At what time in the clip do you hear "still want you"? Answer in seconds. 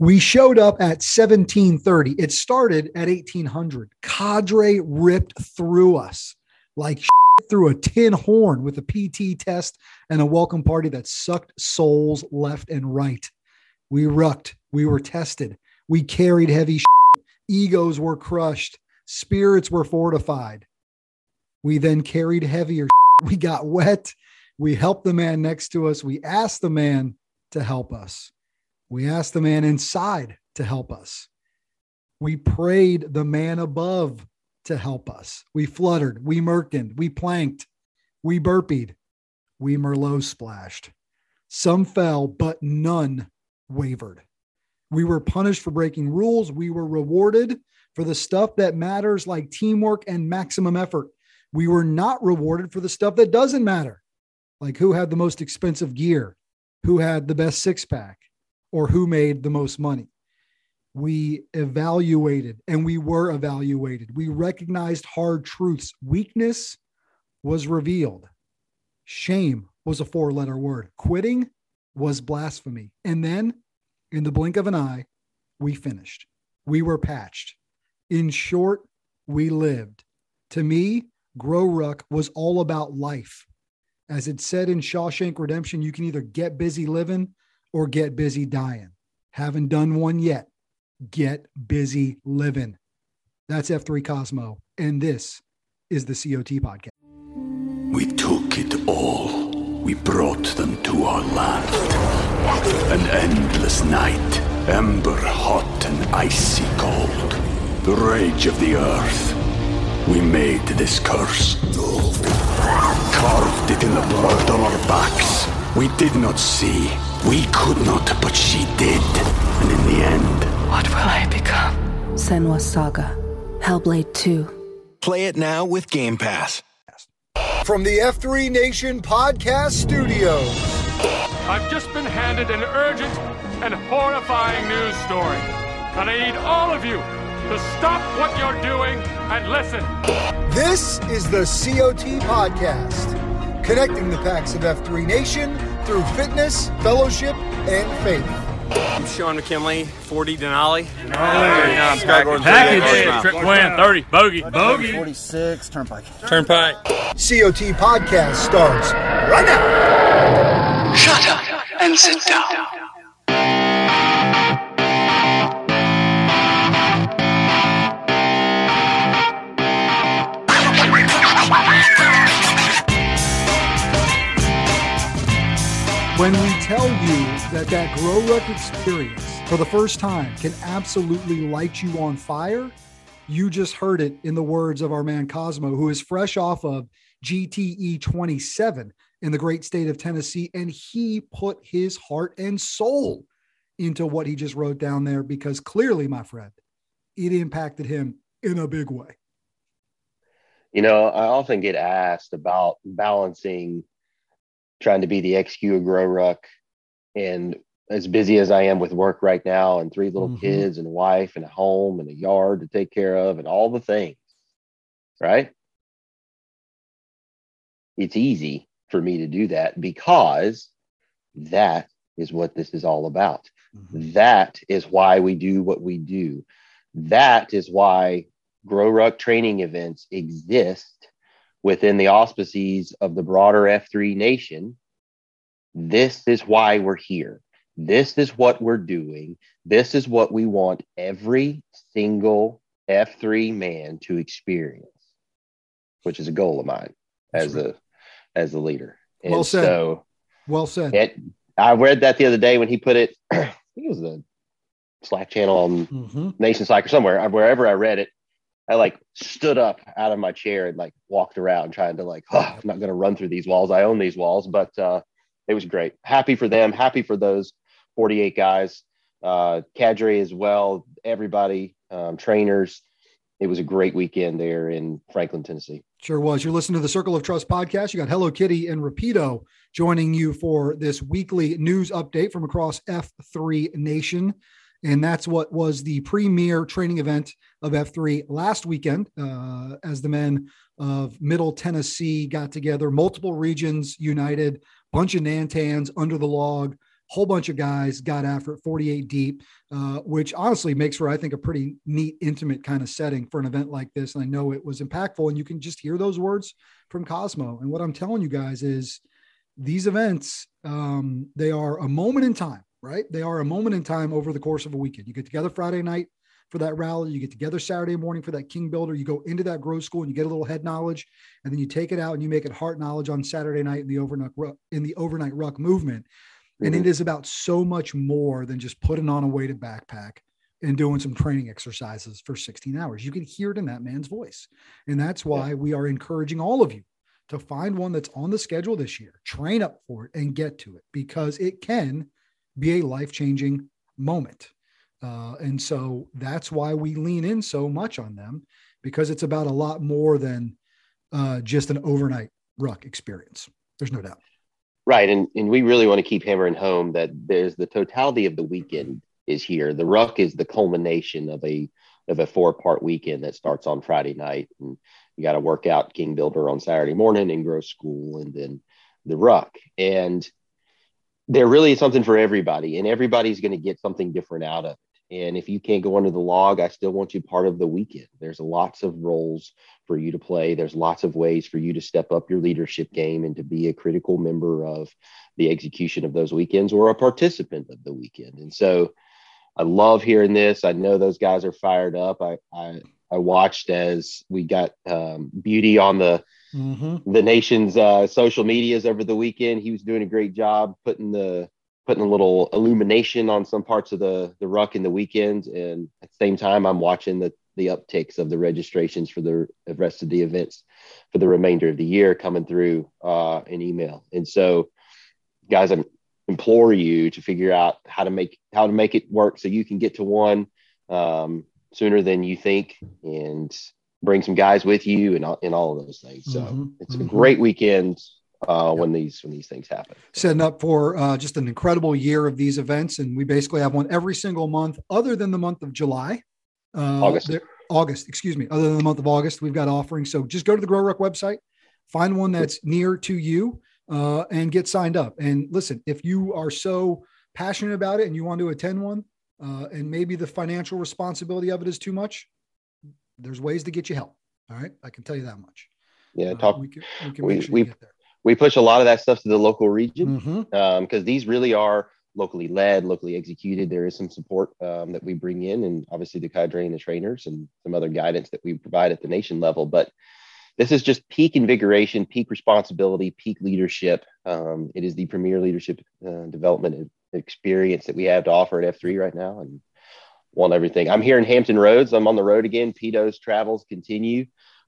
376.68-377.22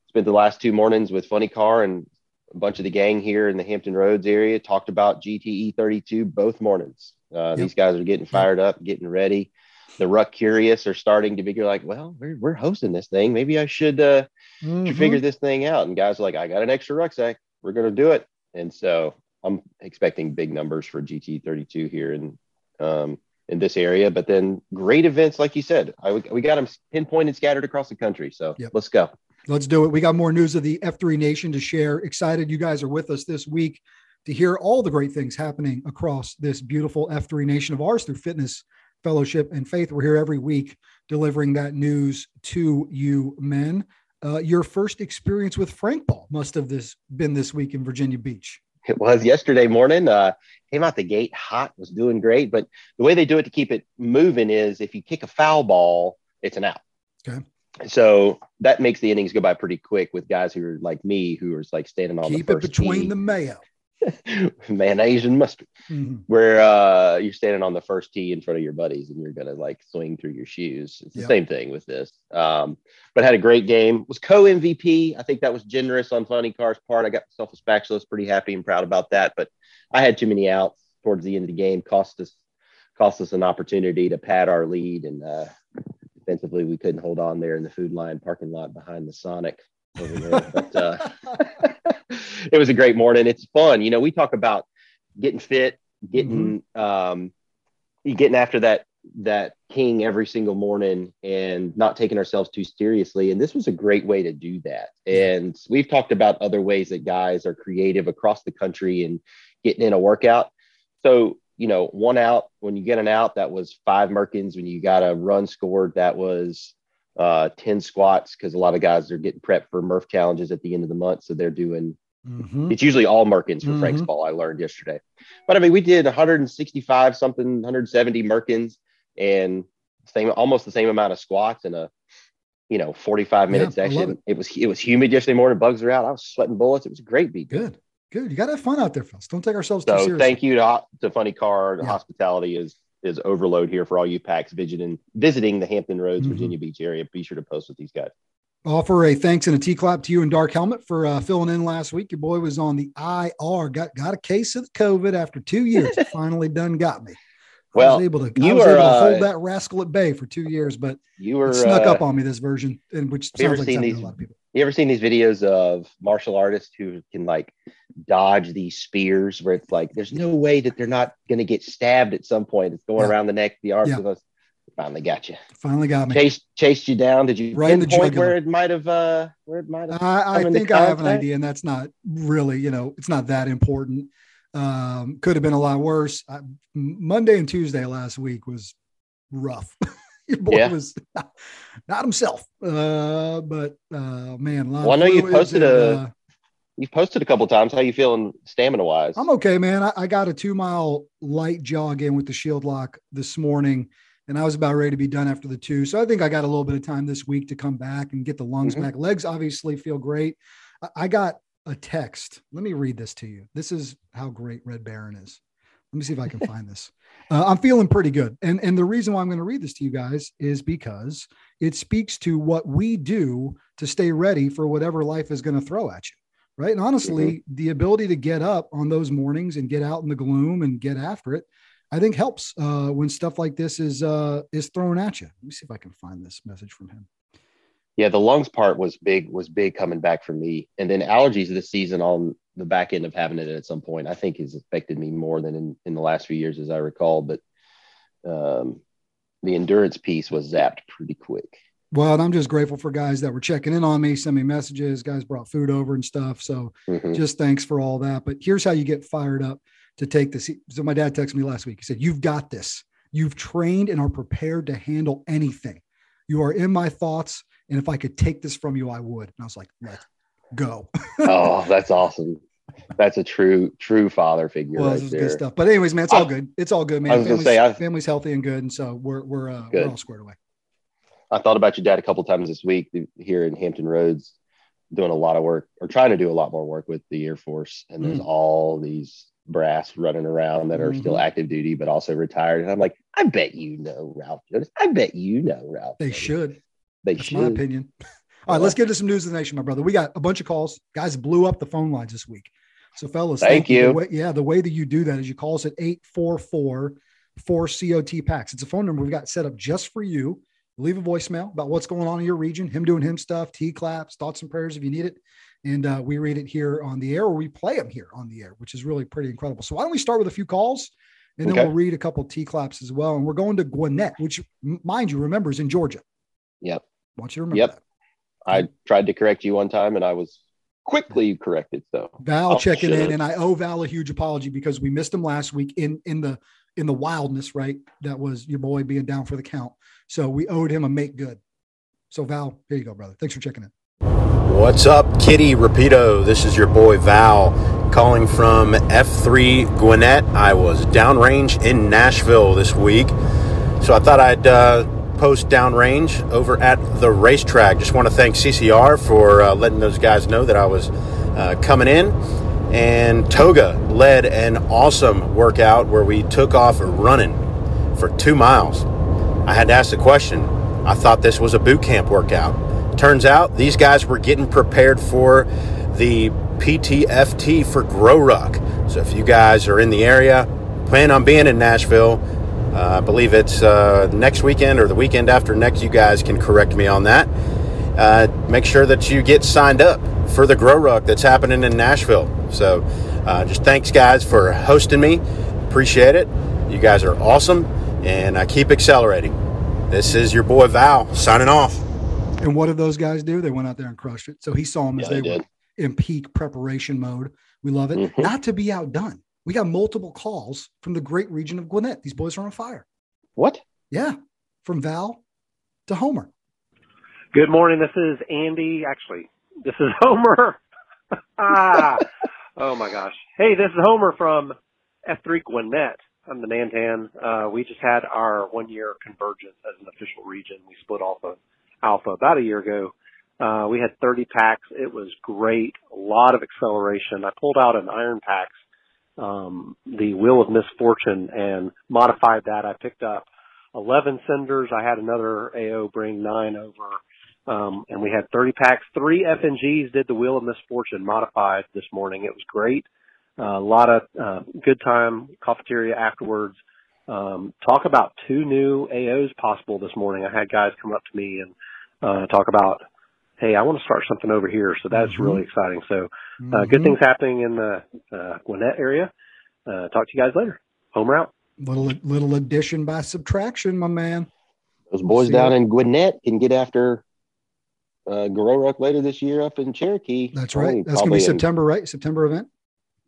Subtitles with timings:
[0.08, 2.06] Spent the last two mornings with Funny Car and
[2.52, 4.58] a bunch of the gang here in the Hampton Roads area.
[4.58, 7.12] Talked about GTE 32 both mornings.
[7.34, 9.52] Uh, These guys are getting fired up, getting ready.
[9.98, 13.32] The Ruck Curious are starting to figure like, well, we're, we're hosting this thing.
[13.32, 14.26] Maybe I should, uh,
[14.60, 14.96] should Mhm.
[14.98, 15.86] figure this thing out.
[15.86, 17.38] And guys are like, I got an extra rucksack.
[17.62, 18.26] We're going to do it.
[18.54, 19.14] And so
[19.44, 22.38] I'm expecting big numbers for GT 32 here And
[22.80, 23.18] um,
[23.48, 24.10] in this area.
[24.10, 27.96] But then great events, like you said, I, we got them pinpointed, scattered across the
[27.96, 28.30] country.
[28.30, 28.70] So Yep.
[28.74, 29.10] let's go.
[29.48, 29.88] Let's do it.
[29.88, 31.98] We got more news of the F3 Nation to share.
[31.98, 33.80] Excited you guys are with us this week
[34.26, 38.14] to hear all the great things happening across this beautiful F3 Nation of ours through
[38.14, 38.62] fitness,
[39.02, 39.90] fellowship, and faith.
[39.90, 40.76] We're here every week
[41.08, 43.84] delivering that news to you men.
[44.24, 48.18] Uh, your first experience with Frank Ball must have this been this week in Virginia
[48.18, 48.60] Beach.
[48.86, 50.08] It was yesterday morning.
[50.08, 50.32] Uh,
[50.70, 52.50] came out the gate hot, was doing great.
[52.50, 52.66] But
[52.98, 55.62] the way they do it to keep it moving is if you kick a foul
[55.62, 56.80] ball, it's an out.
[57.28, 57.44] Okay.
[57.86, 61.36] So that makes the innings go by pretty quick with guys who are like me,
[61.36, 63.08] who are like standing on Keep the it between tee.
[63.08, 63.58] the mayo.
[64.68, 66.24] mayonnaise and mustard, Mhm.
[66.26, 69.32] where uh, you're standing on the first tee in front of your buddies and you're
[69.32, 71.02] gonna like swing through your shoes.
[71.04, 71.28] It's the Yep.
[71.28, 72.12] same thing with this.
[72.32, 72.78] Um,
[73.14, 74.04] but had a great game.
[74.08, 75.14] Was co MVP.
[75.18, 77.06] I think that was generous on Funny Car's part.
[77.06, 77.96] I got myself a spatula.
[77.96, 79.34] Was pretty happy and proud about that.
[79.36, 79.48] But
[79.92, 81.82] I had too many outs towards the end of the game.
[81.82, 82.34] Cost us
[82.98, 85.46] cost us an opportunity to pad our lead and uh,
[86.18, 89.58] defensively we couldn't hold on there in the food line parking lot behind the Sonic
[89.98, 90.50] over there.
[90.52, 91.08] but uh,
[92.52, 93.26] it was a great morning.
[93.26, 93.82] It's fun.
[93.82, 94.66] You know, we talk about
[95.18, 95.78] getting fit,
[96.10, 97.32] getting um,
[98.04, 103.30] getting after that that king every single morning and not taking ourselves too seriously.
[103.30, 104.90] And this was a great way to do that.
[105.06, 109.20] And we've talked about other ways that guys are creative across the country and
[109.64, 110.50] getting in a workout.
[111.04, 114.54] So, you know, one out when you get an out, that was five Merkins.
[114.56, 116.74] When you got a run scored, that was
[117.16, 120.62] uh 10 squats because a lot of guys are getting prepped for Murph challenges at
[120.62, 121.24] the end of the month.
[121.24, 122.70] So they're doing Mhm.
[122.72, 124.06] it's usually all Merkins for Frank's Mhm.
[124.06, 124.24] ball.
[124.24, 125.00] I learned yesterday,
[125.46, 128.76] but I mean, we did 165 something, 170 Merkins,
[129.18, 129.64] and
[130.06, 131.90] same almost the same amount of squats in a
[132.70, 134.10] you know 45 minute Yeah, section.
[134.10, 134.18] it.
[134.26, 134.36] It.
[134.38, 135.58] was it was humid yesterday morning.
[135.58, 136.04] Bugs are out.
[136.04, 136.86] I was sweating bullets.
[136.86, 137.48] It was a great beat.
[137.48, 137.78] Good.
[138.12, 138.30] Good.
[138.30, 139.26] You got to have fun out there, fellas.
[139.26, 140.18] Don't take ourselves too So seriously.
[140.18, 141.76] thank you to, to Funny Car.
[141.76, 141.88] The Yeah.
[141.88, 146.30] hospitality is is overload here for all you packs visiting visiting the Hampton Roads, Mhm.
[146.30, 147.04] Virginia Beach area.
[147.12, 148.10] Be sure to post with these guys.
[148.64, 151.48] Offer a thanks and a T clap to you and Dark Helmet for uh, filling
[151.52, 152.12] in last week.
[152.12, 155.66] Your boy was on the IR, got got a case of the COVID after two
[155.66, 155.90] years.
[156.12, 157.12] Finally done got me.
[157.12, 157.16] I
[157.74, 160.26] Well, was able to, I you able to uh, hold that rascal at bay for
[160.26, 163.58] two years, but You were snuck uh, up on me this version, and which sounds
[163.60, 163.96] like to these?
[163.98, 164.36] a lot of people.
[164.54, 167.52] You ever seen these videos of martial artists who can like
[168.06, 171.62] dodge these spears where it's like there's no way that they're not going to get
[171.62, 172.74] stabbed at some point.
[172.74, 173.08] It's going Yeah.
[173.08, 173.90] around the neck, the arms.
[173.90, 174.14] Yeah.
[174.76, 175.36] Finally got you.
[175.60, 176.14] Finally got me.
[176.14, 177.26] Chased chased you down.
[177.26, 178.26] Did you Right in the pinpoint jugular.
[178.28, 180.02] where it might have uh where it might have?
[180.02, 183.26] I, I think I have an idea, and that's not really, you know, it's not
[183.26, 184.08] that important.
[184.54, 186.24] Um, could have been a lot worse.
[186.28, 186.40] I,
[186.74, 188.74] Monday and Tuesday last week was
[189.30, 189.76] rough.
[190.32, 190.68] Your boy Yeah.
[190.68, 191.30] was not,
[191.88, 192.44] not himself.
[192.64, 196.10] Uh, but uh, man, Well, I know you posted and, a- uh,
[196.78, 197.72] You've posted a couple times.
[197.72, 199.14] How you feeling stamina wise?
[199.18, 199.82] I'm okay, man.
[199.82, 203.90] I, I got a two mile light jog in with the shield lock this morning,
[204.26, 205.84] and I was about ready to be done after the two.
[205.84, 208.14] So I think I got a little bit of time this week to come back
[208.14, 208.80] and get the lungs Mhm.
[208.82, 208.96] back.
[208.96, 210.38] Legs obviously feel great.
[210.82, 211.34] I, I got
[211.66, 212.40] a text.
[212.52, 213.46] Let me read this to you.
[213.54, 215.42] This is how great Red Baron is.
[215.92, 216.90] Let me see if I can find this.
[217.30, 218.36] Uh, I'm feeling pretty good.
[218.42, 221.28] And, and the reason why I'm going to read this to you guys is because
[221.60, 225.64] it speaks to what we do to stay ready for whatever life is going to
[225.64, 226.16] throw at you
[226.58, 226.72] right?
[226.72, 230.14] And honestly, the ability to get up on those mornings and get out in the
[230.14, 231.44] gloom and get after it,
[231.90, 235.26] I think helps uh, when stuff like this is uh, is thrown at you.
[235.26, 237.06] Let me see if I can find this message from him.
[237.96, 240.68] Yeah, the lungs part was big, was big coming back for me.
[240.78, 244.06] And then allergies this season on the back end of having it at some point,
[244.06, 246.76] I think has affected me more than in, in the last few years, as I
[246.78, 247.22] recall.
[247.22, 247.40] But
[248.26, 248.80] um,
[249.42, 251.58] the endurance piece was zapped pretty quick.
[251.92, 254.42] Well, and I'm just grateful for guys that were checking in on me, send me
[254.42, 255.02] messages.
[255.02, 256.40] Guys brought food over and stuff.
[256.40, 257.14] So Mhm.
[257.14, 258.24] just thanks for all that.
[258.24, 259.60] But here's how you get fired up
[259.98, 260.50] to take this.
[260.70, 261.80] So my dad texted me last week.
[261.80, 262.82] He said, You've got this.
[263.12, 265.82] You've trained and are prepared to handle anything.
[266.28, 267.44] You are in my thoughts.
[267.68, 269.28] And if I could take this from you, I would.
[269.28, 270.06] And I was like, Let's
[270.54, 270.88] go.
[271.20, 272.40] oh, that's awesome.
[272.96, 275.20] That's a true, true father figure well, right this is there.
[275.22, 275.54] good stuff.
[275.54, 276.48] But anyways, man, it's all I- good.
[276.56, 277.12] It's all good, man.
[277.12, 278.62] I was gonna family's, say, I- family's healthy and good.
[278.62, 280.34] And so we're, we're, uh, we're all squared away.
[281.30, 284.34] I thought about your dad a couple times this week here in Hampton Roads,
[284.92, 287.24] doing a lot of work or trying to do a lot more work with the
[287.24, 287.86] Air Force.
[287.88, 288.26] And there's Mm.
[288.26, 291.20] all these brass running around that are still Mhm.
[291.22, 292.60] active duty, but also retired.
[292.62, 294.42] And I'm like, I bet you know Ralph.
[294.78, 295.96] I bet you know Ralph.
[295.98, 296.62] They should.
[297.04, 297.38] They That's should.
[297.38, 297.92] my opinion.
[298.48, 299.82] All right, let's get to some news of the nation, my brother.
[299.82, 300.80] We got a bunch of calls.
[300.94, 302.50] Guys blew up the phone lines this week.
[302.96, 303.92] So, fellas, Thank The you.
[303.92, 306.94] way- yeah, the way that you do that is you call us at 844
[307.46, 308.52] 4 COT packs.
[308.52, 310.42] It's a phone number we've got set up just for you.
[310.76, 313.72] Leave a voicemail about what's going on in your region, him doing him stuff, T
[313.72, 315.16] claps, thoughts and prayers if you need it.
[315.64, 318.28] And uh, we read it here on the air or we play them here on
[318.28, 319.62] the air, which is really pretty incredible.
[319.62, 320.90] So, why don't we start with a few calls
[321.38, 321.64] and then Okay.
[321.66, 323.14] we'll read a couple T claps as well.
[323.16, 326.00] And we're going to Gwinnett, which, mind you, remember is in Georgia.
[326.60, 326.82] Yep.
[327.16, 327.74] I want you to remember Yep.
[327.76, 327.82] that.
[328.46, 330.40] I tried to correct you one time and I was
[330.84, 331.82] quickly corrected.
[331.92, 333.00] So Val Oh, checking shit.
[333.00, 336.00] in, and I owe Val a huge apology because we missed him last week in
[336.04, 336.38] in the
[336.76, 337.76] in the wildness, right?
[338.00, 339.72] That was your boy being down for the count.
[340.08, 341.38] So we owed him a make good.
[342.08, 343.14] So Val, here you go, brother.
[343.18, 343.70] Thanks for checking in.
[344.58, 346.24] What's up, Kitty Rapido?
[346.24, 347.50] This is your boy Val
[347.92, 350.24] calling from F3 Gwinnett.
[350.34, 353.08] I was downrange in Nashville this week,
[353.82, 354.84] so I thought I'd uh,
[355.22, 357.78] post downrange over at the racetrack.
[357.78, 361.54] Just want to thank CCR for uh, letting those guys know that I was uh,
[361.62, 362.10] coming in.
[362.74, 367.34] And Toga led an awesome workout where we took off running
[367.94, 368.84] for two miles.
[369.48, 370.42] I had to ask the question.
[370.84, 372.98] I thought this was a boot camp workout.
[372.98, 375.44] Turns out these guys were getting prepared for
[375.98, 378.56] the PTFT for Grow Ruck.
[378.88, 380.48] So if you guys are in the area,
[380.86, 382.20] plan on being in Nashville,
[382.72, 385.82] uh, I believe it's uh, next weekend or the weekend after next.
[385.82, 387.28] You guys can correct me on that.
[387.98, 390.00] Uh, make sure that you get signed up
[390.30, 392.28] for the Grow Ruck that's happening in Nashville.
[392.50, 392.82] So,
[393.26, 395.20] uh, just thanks, guys, for hosting me.
[395.68, 396.26] Appreciate it.
[396.70, 397.66] You guys are awesome,
[398.04, 399.32] and I keep accelerating.
[399.90, 401.78] This is your boy Val signing off.
[402.40, 403.40] And what did those guys do?
[403.42, 404.42] They went out there and crushed it.
[404.42, 405.44] So he saw them as they, they were
[405.76, 407.30] in peak preparation mode.
[407.62, 407.98] We love it.
[407.98, 408.18] Mhm.
[408.22, 409.20] Not to be outdone.
[409.44, 412.02] We got multiple calls from the great region of Gwinnett.
[412.02, 412.86] These boys are on fire.
[413.34, 413.60] What?
[413.90, 414.14] Yeah.
[414.64, 415.22] From Val
[415.88, 416.30] to Homer.
[417.34, 417.80] Good morning.
[417.80, 418.84] This is Andy.
[418.88, 419.28] Actually,
[419.64, 420.58] this is Homer.
[421.38, 421.98] ah,
[422.56, 423.14] oh my gosh.
[423.36, 424.52] Hey, this is Homer from
[425.08, 425.96] F3 Gwinnett.
[426.30, 427.08] I'm the Nantan.
[427.20, 430.58] Uh, we just had our one year convergence as an official region.
[430.68, 431.38] We split off of
[431.82, 432.90] Alpha about a year ago.
[433.40, 434.62] Uh, we had 30 packs.
[434.70, 435.74] It was great.
[435.92, 437.24] A lot of acceleration.
[437.24, 438.54] I pulled out an iron packs,
[439.22, 442.64] um, the Wheel of Misfortune and modified that.
[442.64, 443.24] I picked up
[443.74, 444.70] 11 senders.
[444.76, 446.90] I had another AO bring nine over.
[447.46, 448.84] Um, and we had 30 packs.
[448.94, 452.24] Three FNGs did the Wheel of Misfortune modified this morning.
[452.24, 452.84] It was great.
[453.38, 456.54] Uh, a lot of uh, good time, cafeteria afterwards.
[457.08, 460.24] Um, talk about two new AOs possible this morning.
[460.24, 461.54] I had guys come up to me and
[462.00, 462.82] uh, talk about,
[463.42, 464.76] hey, I want to start something over here.
[464.82, 465.18] So that's Mhm.
[465.18, 465.82] really exciting.
[465.88, 466.08] So
[466.52, 466.84] uh, good Mhm.
[466.84, 467.82] things happening in the
[468.12, 469.10] uh, Gwinnett area.
[469.66, 470.60] Uh, talk to you guys later.
[470.94, 471.34] Homer out.
[471.58, 474.26] Little little addition by subtraction, my man.
[474.92, 475.56] Those boys See down ya.
[475.58, 477.04] in Gwinnett can get after
[478.06, 480.32] uh, Grow later this year up in Cherokee.
[480.34, 480.84] That's Only right.
[480.84, 481.88] That's gonna probably be in- September, right?
[481.88, 482.48] September event.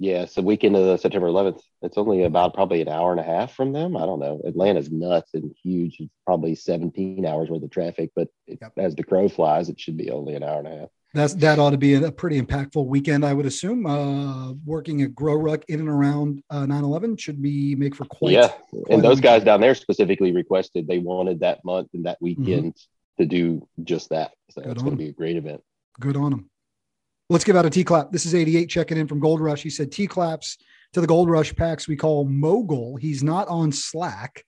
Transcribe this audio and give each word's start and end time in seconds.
Yeah, 0.05 0.25
it's 0.25 0.35
the 0.35 0.43
weekend 0.43 0.77
of 0.77 0.85
the 0.85 0.99
September 0.99 1.29
11th. 1.29 1.62
It's 1.81 1.97
only 1.97 2.25
about 2.25 2.53
probably 2.53 2.83
an 2.83 2.88
hour 2.90 3.11
and 3.11 3.21
a 3.21 3.25
half 3.25 3.55
from 3.55 3.73
them. 3.73 3.97
I 3.97 4.01
don't 4.01 4.21
know. 4.21 4.38
Atlanta's 4.47 4.90
nuts 4.90 5.33
and 5.33 5.51
huge. 5.62 5.97
It's 5.99 6.12
probably 6.27 6.55
17 6.55 7.25
hours 7.25 7.49
worth 7.49 7.62
of 7.62 7.71
traffic, 7.71 8.11
but 8.14 8.29
it, 8.47 8.59
as 8.77 8.95
the 8.95 9.03
crow 9.03 9.31
flies, 9.31 9.71
it 9.71 9.81
should 9.81 9.97
be 9.97 10.11
only 10.11 10.35
an 10.35 10.43
hour 10.43 10.59
and 10.59 10.69
a 10.69 10.79
half. 10.81 10.88
That's 11.14 11.35
that 11.37 11.59
ought 11.59 11.71
to 11.71 11.79
be 11.79 11.95
a, 11.95 12.12
pretty 12.12 12.38
impactful 12.38 12.85
weekend, 12.87 13.25
I 13.25 13.33
would 13.33 13.47
assume. 13.47 13.87
Uh, 13.87 14.53
working 14.67 15.01
at 15.01 15.14
Grow 15.14 15.37
Ruck 15.37 15.64
in 15.69 15.81
and 15.81 15.88
around 15.88 16.43
uh, 16.51 16.67
9/11 16.67 17.19
should 17.19 17.40
be 17.40 17.75
make 17.75 17.95
for 17.95 18.05
quite. 18.05 18.33
yeah, 18.33 18.49
quite 18.49 18.85
and 18.90 19.03
those 19.03 19.21
guys 19.21 19.43
down 19.43 19.62
there 19.62 19.75
specifically 19.75 20.33
requested 20.33 20.87
they 20.87 20.99
wanted 20.99 21.40
that 21.40 21.64
month 21.64 21.88
and 21.95 22.05
that 22.05 22.19
Mm-hmm. 22.21 22.43
weekend 22.43 22.77
to 23.19 23.25
do 23.25 23.67
just 23.85 24.11
that. 24.11 24.33
So 24.51 24.61
Good 24.61 24.73
it's 24.73 24.83
going 24.83 24.97
to 24.99 25.03
be 25.03 25.09
a 25.09 25.12
great 25.12 25.37
event. 25.37 25.62
Good 25.99 26.17
on 26.17 26.31
them. 26.31 26.51
Let's 27.35 27.42
give 27.42 27.57
out 27.57 27.66
a 27.66 27.70
T 27.70 27.83
clap. 27.83 28.12
This 28.12 28.27
is 28.27 28.35
88 28.37 28.66
checking 28.66 28.97
in 28.97 29.09
from 29.09 29.18
Gold 29.18 29.40
Rush. 29.40 29.61
He 29.61 29.68
said 29.68 29.90
T 29.90 30.07
claps 30.07 30.57
to 30.92 31.01
the 31.01 31.07
Gold 31.09 31.29
Rush 31.29 31.53
packs 31.53 31.88
we 31.88 31.97
call 31.97 32.25
Mogul. 32.27 32.94
He's 32.94 33.25
not 33.25 33.49
on 33.49 33.73
Slack. 33.73 34.44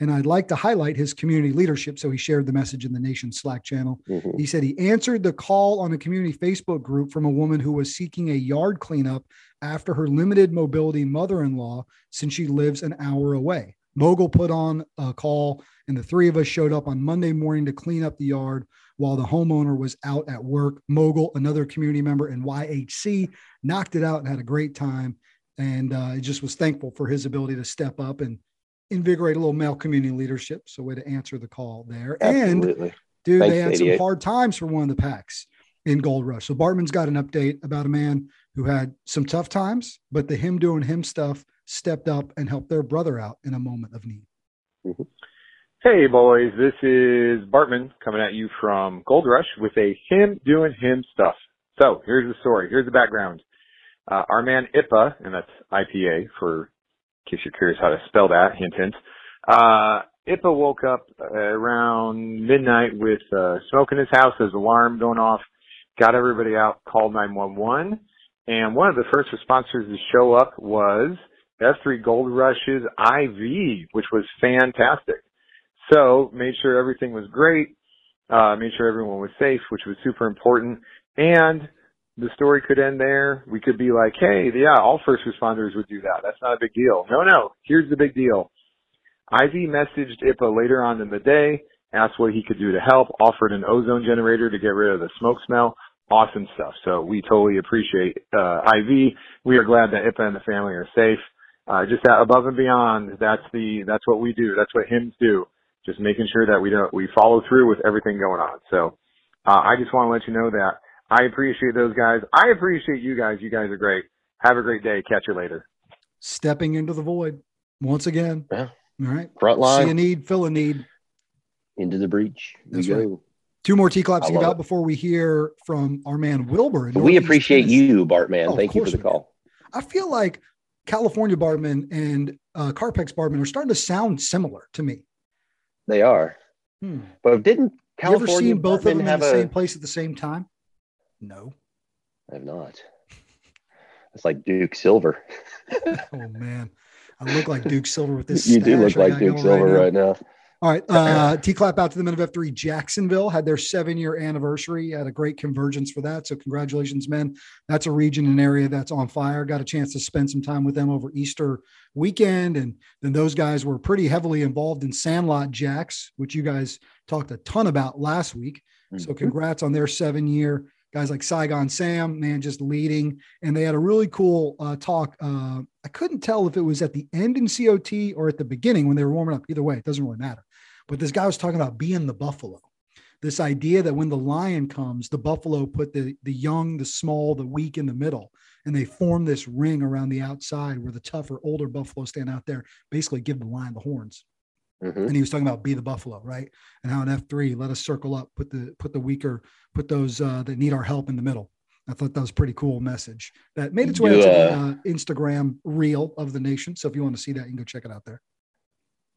And 0.00 0.10
I'd 0.10 0.24
like 0.24 0.48
to 0.48 0.54
highlight 0.54 0.96
his 0.96 1.12
community 1.12 1.52
leadership. 1.52 1.98
So 1.98 2.10
he 2.10 2.16
shared 2.16 2.46
the 2.46 2.52
message 2.54 2.86
in 2.86 2.94
the 2.94 2.98
Nation 2.98 3.30
Slack 3.30 3.62
channel. 3.62 4.00
Mhm. 4.08 4.40
He 4.40 4.46
said 4.46 4.62
he 4.62 4.78
answered 4.78 5.22
the 5.22 5.34
call 5.34 5.80
on 5.80 5.92
a 5.92 5.98
community 5.98 6.32
Facebook 6.32 6.82
group 6.82 7.12
from 7.12 7.26
a 7.26 7.30
woman 7.30 7.60
who 7.60 7.72
was 7.72 7.94
seeking 7.94 8.30
a 8.30 8.34
yard 8.34 8.80
cleanup 8.80 9.22
after 9.60 9.92
her 9.92 10.06
limited 10.06 10.50
mobility 10.50 11.04
mother 11.04 11.42
in 11.42 11.56
law, 11.56 11.84
since 12.08 12.32
she 12.32 12.46
lives 12.46 12.82
an 12.82 12.96
hour 12.98 13.34
away. 13.34 13.76
Mogul 13.94 14.30
put 14.30 14.50
on 14.50 14.82
a 14.96 15.12
call, 15.12 15.62
and 15.88 15.94
the 15.94 16.02
three 16.02 16.28
of 16.28 16.38
us 16.38 16.46
showed 16.46 16.72
up 16.72 16.88
on 16.88 17.02
Monday 17.02 17.34
morning 17.34 17.66
to 17.66 17.72
clean 17.74 18.02
up 18.02 18.16
the 18.16 18.24
yard 18.24 18.66
while 19.00 19.16
the 19.16 19.24
homeowner 19.24 19.76
was 19.76 19.96
out 20.04 20.28
at 20.28 20.44
work. 20.44 20.82
Mogul, 20.88 21.32
another 21.34 21.64
community 21.64 22.02
member 22.02 22.28
in 22.28 22.42
YHC, 22.42 23.30
knocked 23.62 23.96
it 23.96 24.04
out 24.04 24.20
and 24.20 24.28
had 24.28 24.38
a 24.38 24.44
great 24.44 24.74
time. 24.74 25.16
And 25.56 25.92
uh, 25.92 26.18
just 26.18 26.42
was 26.42 26.54
thankful 26.54 26.92
for 26.96 27.06
his 27.06 27.26
ability 27.26 27.56
to 27.56 27.64
step 27.64 27.98
up 27.98 28.20
and 28.20 28.38
invigorate 28.90 29.36
a 29.36 29.38
little 29.38 29.52
male 29.52 29.74
community 29.74 30.12
leadership. 30.12 30.62
So, 30.66 30.82
way 30.82 30.94
to 30.94 31.06
answer 31.08 31.38
the 31.38 31.48
call 31.48 31.86
there. 31.88 32.16
And 32.20 32.92
Dude, 33.24 33.40
Thanks, 33.40 33.54
they 33.54 33.60
had 33.60 33.76
some 33.76 33.98
hard 33.98 34.20
times 34.20 34.56
for 34.56 34.66
one 34.66 34.82
of 34.82 34.88
the 34.88 35.00
packs 35.00 35.46
in 35.84 35.98
Gold 35.98 36.26
Rush. 36.26 36.46
So 36.46 36.54
Bartman's 36.54 36.90
got 36.90 37.08
an 37.08 37.14
update 37.14 37.62
about 37.64 37.86
a 37.86 37.90
man 37.90 38.28
who 38.54 38.64
had 38.64 38.94
some 39.06 39.24
tough 39.24 39.48
times, 39.48 40.00
but 40.10 40.28
the 40.28 40.36
him 40.36 40.58
doing 40.58 40.82
him 40.82 41.02
stuff 41.04 41.44
stepped 41.66 42.08
up 42.08 42.32
and 42.36 42.48
helped 42.48 42.68
their 42.68 42.82
brother 42.82 43.18
out 43.18 43.38
in 43.44 43.54
a 43.54 43.58
moment 43.58 43.94
of 43.94 44.04
need. 44.04 44.26
Hey 45.82 46.08
boys, 46.08 46.52
this 46.58 46.74
is 46.82 47.48
Bartman 47.48 47.90
coming 48.04 48.20
at 48.20 48.34
you 48.34 48.50
from 48.60 49.02
Gold 49.06 49.24
Rush 49.26 49.46
with 49.56 49.72
a 49.78 49.98
him 50.10 50.38
doing 50.44 50.74
him 50.78 51.02
stuff. 51.14 51.34
So 51.80 52.02
here's 52.04 52.30
the 52.30 52.38
story. 52.40 52.68
Here's 52.68 52.84
the 52.84 52.92
background. 52.92 53.40
Uh, 54.06 54.24
our 54.28 54.42
man 54.42 54.66
IPA, 54.74 55.14
and 55.24 55.32
that's 55.32 55.48
IPA 55.72 56.26
for 56.38 56.70
in 57.24 57.30
case 57.30 57.40
you're 57.46 57.56
curious 57.56 57.78
how 57.80 57.88
to 57.88 57.96
spell 58.08 58.28
that, 58.28 58.56
hint 58.58 58.74
hint. 58.76 58.94
Uh, 59.48 60.02
IPA 60.28 60.54
woke 60.54 60.84
up 60.84 61.06
around 61.18 62.46
midnight 62.46 62.90
with 62.92 63.22
uh, 63.34 63.56
smoke 63.70 63.88
in 63.90 63.96
his 63.96 64.08
house, 64.12 64.34
his 64.38 64.52
alarm 64.52 64.98
going 64.98 65.18
off, 65.18 65.40
got 65.98 66.14
everybody 66.14 66.56
out, 66.56 66.82
called 66.86 67.14
911, 67.14 67.98
and 68.48 68.76
one 68.76 68.90
of 68.90 68.96
the 68.96 69.04
first 69.10 69.30
responders 69.30 69.86
to 69.86 69.96
show 70.12 70.34
up 70.34 70.58
was 70.58 71.16
F3 71.62 72.04
Gold 72.04 72.30
Rush's 72.30 72.82
IV, 72.84 73.88
which 73.92 74.06
was 74.12 74.26
fantastic. 74.42 75.24
So 75.92 76.30
made 76.32 76.54
sure 76.62 76.78
everything 76.78 77.12
was 77.12 77.24
great, 77.32 77.76
uh, 78.28 78.56
made 78.56 78.72
sure 78.76 78.88
everyone 78.88 79.20
was 79.20 79.30
safe, 79.38 79.60
which 79.70 79.82
was 79.86 79.96
super 80.04 80.26
important. 80.26 80.80
And 81.16 81.68
the 82.16 82.28
story 82.34 82.62
could 82.66 82.78
end 82.78 83.00
there. 83.00 83.44
We 83.46 83.60
could 83.60 83.78
be 83.78 83.90
like, 83.90 84.14
hey, 84.18 84.50
yeah, 84.54 84.76
all 84.80 85.00
first 85.04 85.22
responders 85.24 85.74
would 85.74 85.88
do 85.88 86.00
that. 86.02 86.20
That's 86.22 86.40
not 86.42 86.54
a 86.54 86.58
big 86.60 86.72
deal. 86.74 87.06
No, 87.10 87.22
no. 87.22 87.52
Here's 87.64 87.88
the 87.90 87.96
big 87.96 88.14
deal. 88.14 88.50
Ivy 89.32 89.66
messaged 89.66 90.22
IPA 90.22 90.56
later 90.56 90.82
on 90.82 91.00
in 91.00 91.08
the 91.08 91.18
day, 91.20 91.62
asked 91.92 92.18
what 92.18 92.32
he 92.32 92.42
could 92.46 92.58
do 92.58 92.72
to 92.72 92.80
help, 92.80 93.08
offered 93.20 93.52
an 93.52 93.64
ozone 93.64 94.04
generator 94.04 94.50
to 94.50 94.58
get 94.58 94.68
rid 94.68 94.92
of 94.94 95.00
the 95.00 95.08
smoke 95.18 95.38
smell. 95.46 95.76
Awesome 96.10 96.48
stuff. 96.54 96.74
So 96.84 97.02
we 97.02 97.22
totally 97.22 97.58
appreciate 97.58 98.18
uh, 98.36 98.62
IV. 98.76 99.12
We 99.44 99.56
are 99.56 99.64
glad 99.64 99.90
that 99.92 100.02
IPA 100.02 100.26
and 100.26 100.36
the 100.36 100.40
family 100.40 100.72
are 100.72 100.88
safe. 100.94 101.20
Uh, 101.68 101.86
just 101.86 102.02
that 102.02 102.20
above 102.20 102.46
and 102.46 102.56
beyond, 102.56 103.12
that's 103.20 103.42
the 103.52 103.84
that's 103.86 104.04
what 104.06 104.18
we 104.18 104.32
do. 104.32 104.56
That's 104.56 104.74
what 104.74 104.86
hymns 104.88 105.14
do. 105.20 105.46
Just 105.86 105.98
making 106.00 106.28
sure 106.32 106.46
that 106.46 106.60
we 106.60 106.70
don't 106.70 106.92
we 106.92 107.08
follow 107.14 107.42
through 107.48 107.68
with 107.68 107.78
everything 107.86 108.18
going 108.18 108.40
on. 108.40 108.58
So 108.70 108.98
uh, 109.46 109.60
I 109.60 109.76
just 109.80 109.92
want 109.94 110.06
to 110.08 110.10
let 110.12 110.22
you 110.26 110.34
know 110.34 110.50
that 110.50 110.72
I 111.10 111.24
appreciate 111.24 111.74
those 111.74 111.94
guys. 111.94 112.20
I 112.34 112.50
appreciate 112.54 113.02
you 113.02 113.16
guys. 113.16 113.38
You 113.40 113.50
guys 113.50 113.70
are 113.70 113.76
great. 113.76 114.04
Have 114.38 114.56
a 114.56 114.62
great 114.62 114.82
day. 114.82 115.02
Catch 115.08 115.24
you 115.28 115.34
later. 115.34 115.66
Stepping 116.20 116.74
into 116.74 116.92
the 116.92 117.02
void 117.02 117.42
once 117.80 118.06
again. 118.06 118.44
Yeah. 118.52 118.68
All 119.02 119.12
right. 119.12 119.30
Front 119.40 119.58
line. 119.58 119.84
See 119.86 119.90
a 119.90 119.94
need, 119.94 120.26
fill 120.28 120.44
a 120.44 120.50
need. 120.50 120.84
Into 121.78 121.96
the 121.98 122.08
breach. 122.08 122.54
We 122.66 122.72
That's 122.72 122.86
go. 122.86 122.98
right. 122.98 123.18
Two 123.64 123.76
more 123.76 123.90
T 123.90 124.02
claps 124.02 124.24
I 124.24 124.28
to 124.28 124.32
give 124.34 124.42
love 124.42 124.50
out 124.52 124.56
before 124.58 124.82
we 124.84 124.94
hear 124.94 125.52
from 125.66 126.02
our 126.06 126.18
man 126.18 126.46
Wilbur. 126.46 126.86
we 126.86 126.92
Northeast 126.92 127.24
appreciate 127.24 127.60
Tennessee. 127.62 127.86
you, 127.86 128.06
Bartman. 128.06 128.48
Oh, 128.48 128.56
Thank 128.56 128.74
you 128.74 128.84
for 128.84 128.90
the 128.90 128.98
call. 128.98 129.32
I 129.72 129.80
feel 129.80 130.10
like 130.10 130.40
California 130.86 131.36
Bartman 131.36 131.88
and 131.92 132.38
uh, 132.54 132.72
Carpex 132.72 133.14
Bartman 133.14 133.40
are 133.40 133.46
starting 133.46 133.68
to 133.68 133.74
sound 133.74 134.20
similar 134.20 134.68
to 134.74 134.82
me. 134.82 135.02
They 135.90 136.02
are. 136.02 136.36
Hmm. 136.80 137.00
But 137.22 137.42
didn't 137.42 137.72
you 138.02 138.14
ever 138.14 138.26
seen 138.26 138.58
both 138.58 138.78
of 138.80 138.84
them 138.84 139.00
in 139.00 139.06
have 139.06 139.20
the 139.20 139.26
a? 139.26 139.30
same 139.30 139.48
place 139.48 139.74
at 139.74 139.82
the 139.82 139.88
same 139.88 140.14
time? 140.14 140.46
No. 141.20 141.52
I 142.30 142.36
have 142.36 142.44
not. 142.44 142.80
It's 144.14 144.24
like 144.24 144.44
Duke 144.44 144.74
Silver. 144.74 145.18
Oh 146.12 146.28
man, 146.28 146.68
I 147.20 147.32
look 147.36 147.46
like 147.46 147.62
Duke 147.62 147.86
Silver 147.86 148.16
with 148.16 148.26
this. 148.26 148.44
you 148.48 148.58
do 148.58 148.76
look 148.76 148.96
like 148.96 149.18
Duke 149.20 149.38
Silver 149.38 149.68
now. 149.68 149.80
right 149.80 149.92
now. 149.92 150.16
All 150.62 150.70
right. 150.70 150.84
Uh, 150.90 151.36
T 151.38 151.54
clap 151.54 151.78
out 151.78 151.90
to 151.92 151.96
the 151.98 152.04
men 152.04 152.12
of 152.12 152.20
F3 152.32 152.52
Jacksonville 152.52 153.30
had 153.30 153.46
their 153.46 153.56
seven 153.56 153.96
year 153.96 154.18
anniversary. 154.18 154.90
Had 154.90 155.06
a 155.06 155.10
great 155.12 155.38
convergence 155.38 155.90
for 155.90 156.02
that. 156.02 156.26
So, 156.26 156.36
congratulations, 156.36 157.08
men. 157.08 157.34
That's 157.68 157.86
a 157.86 157.90
region 157.90 158.26
and 158.26 158.38
area 158.38 158.68
that's 158.68 158.92
on 158.92 159.08
fire. 159.08 159.46
Got 159.46 159.62
a 159.62 159.64
chance 159.64 159.94
to 159.94 160.00
spend 160.00 160.30
some 160.30 160.42
time 160.42 160.62
with 160.64 160.74
them 160.74 160.90
over 160.90 161.10
Easter 161.14 161.60
weekend. 161.94 162.58
And 162.58 162.74
then 163.00 163.12
those 163.12 163.34
guys 163.34 163.64
were 163.64 163.78
pretty 163.78 164.06
heavily 164.06 164.42
involved 164.42 164.84
in 164.84 164.92
Sandlot 164.92 165.50
Jacks, 165.50 166.12
which 166.16 166.34
you 166.34 166.42
guys 166.42 166.78
talked 167.08 167.30
a 167.30 167.38
ton 167.38 167.66
about 167.66 167.98
last 167.98 168.34
week. 168.34 168.62
So, 168.98 169.12
Mhm. 169.12 169.16
congrats 169.16 169.62
on 169.62 169.72
their 169.72 169.86
seven 169.86 170.26
year. 170.26 170.66
Guys 170.92 171.08
like 171.10 171.22
Saigon 171.22 171.68
Sam, 171.68 172.18
man, 172.20 172.40
just 172.42 172.60
leading. 172.60 173.18
And 173.42 173.56
they 173.56 173.62
had 173.62 173.76
a 173.76 173.78
really 173.78 174.08
cool 174.08 174.56
uh, 174.58 174.74
talk. 174.76 175.14
Uh, 175.22 175.62
I 175.84 175.88
couldn't 175.88 176.20
tell 176.20 176.48
if 176.48 176.56
it 176.56 176.60
was 176.62 176.82
at 176.82 176.92
the 176.92 177.06
end 177.12 177.38
in 177.38 177.46
COT 177.46 178.12
or 178.14 178.28
at 178.28 178.36
the 178.36 178.44
beginning 178.44 178.88
when 178.88 178.96
they 178.96 179.04
were 179.04 179.12
warming 179.12 179.36
up. 179.36 179.44
Either 179.48 179.62
way, 179.62 179.76
it 179.78 179.84
doesn't 179.84 180.04
really 180.04 180.18
matter. 180.18 180.42
But 180.90 180.98
this 180.98 181.12
guy 181.12 181.24
was 181.24 181.38
talking 181.38 181.60
about 181.60 181.78
being 181.78 182.06
the 182.06 182.12
buffalo. 182.12 182.60
This 183.22 183.38
idea 183.38 183.80
that 183.82 183.94
when 183.94 184.08
the 184.08 184.16
lion 184.16 184.66
comes, 184.66 185.08
the 185.08 185.18
buffalo 185.18 185.64
put 185.64 185.92
the 185.92 186.16
the 186.24 186.32
young, 186.32 186.78
the 186.78 186.84
small, 186.84 187.34
the 187.36 187.46
weak 187.46 187.78
in 187.78 187.86
the 187.86 187.94
middle, 187.94 188.32
and 188.66 188.74
they 188.74 188.84
form 188.84 189.24
this 189.24 189.46
ring 189.46 189.82
around 189.82 190.08
the 190.08 190.20
outside 190.20 190.78
where 190.78 190.90
the 190.90 191.00
tougher, 191.00 191.38
older 191.44 191.68
buffalo 191.68 192.06
stand 192.06 192.28
out 192.28 192.44
there, 192.44 192.64
basically 192.90 193.20
give 193.20 193.38
the 193.38 193.46
lion 193.46 193.74
the 193.74 193.80
horns. 193.80 194.24
Mhm. 194.82 195.06
And 195.06 195.14
he 195.14 195.20
was 195.20 195.30
talking 195.30 195.46
about 195.46 195.62
be 195.62 195.74
the 195.74 195.82
buffalo, 195.82 196.20
right? 196.24 196.50
And 196.82 196.92
how 196.92 197.02
in 197.02 197.08
F 197.08 197.28
three, 197.28 197.54
let 197.54 197.70
us 197.70 197.80
circle 197.80 198.14
up, 198.14 198.30
put 198.34 198.50
the 198.50 198.74
put 198.78 198.92
the 198.92 199.00
weaker, 199.00 199.42
put 199.74 199.86
those 199.86 200.20
uh, 200.20 200.42
that 200.42 200.58
need 200.58 200.72
our 200.72 200.82
help 200.82 201.08
in 201.08 201.16
the 201.16 201.22
middle. 201.22 201.52
I 201.88 201.92
thought 201.92 202.14
that 202.14 202.20
was 202.20 202.30
a 202.30 202.34
pretty 202.34 202.54
cool 202.54 202.80
message 202.80 203.32
that 203.54 203.74
made 203.74 203.88
its 203.90 204.00
way 204.00 204.10
Do, 204.10 204.16
into 204.16 204.28
the 204.28 204.52
uh, 204.52 204.74
Instagram 204.86 205.58
reel 205.64 206.14
of 206.16 206.32
the 206.32 206.40
nation. 206.40 206.74
So 206.74 206.88
if 206.88 206.96
you 206.96 207.02
want 207.02 207.16
to 207.16 207.22
see 207.22 207.32
that, 207.32 207.42
you 207.42 207.48
can 207.48 207.56
go 207.56 207.64
check 207.64 207.84
it 207.84 207.92
out 207.92 208.04
there. 208.04 208.22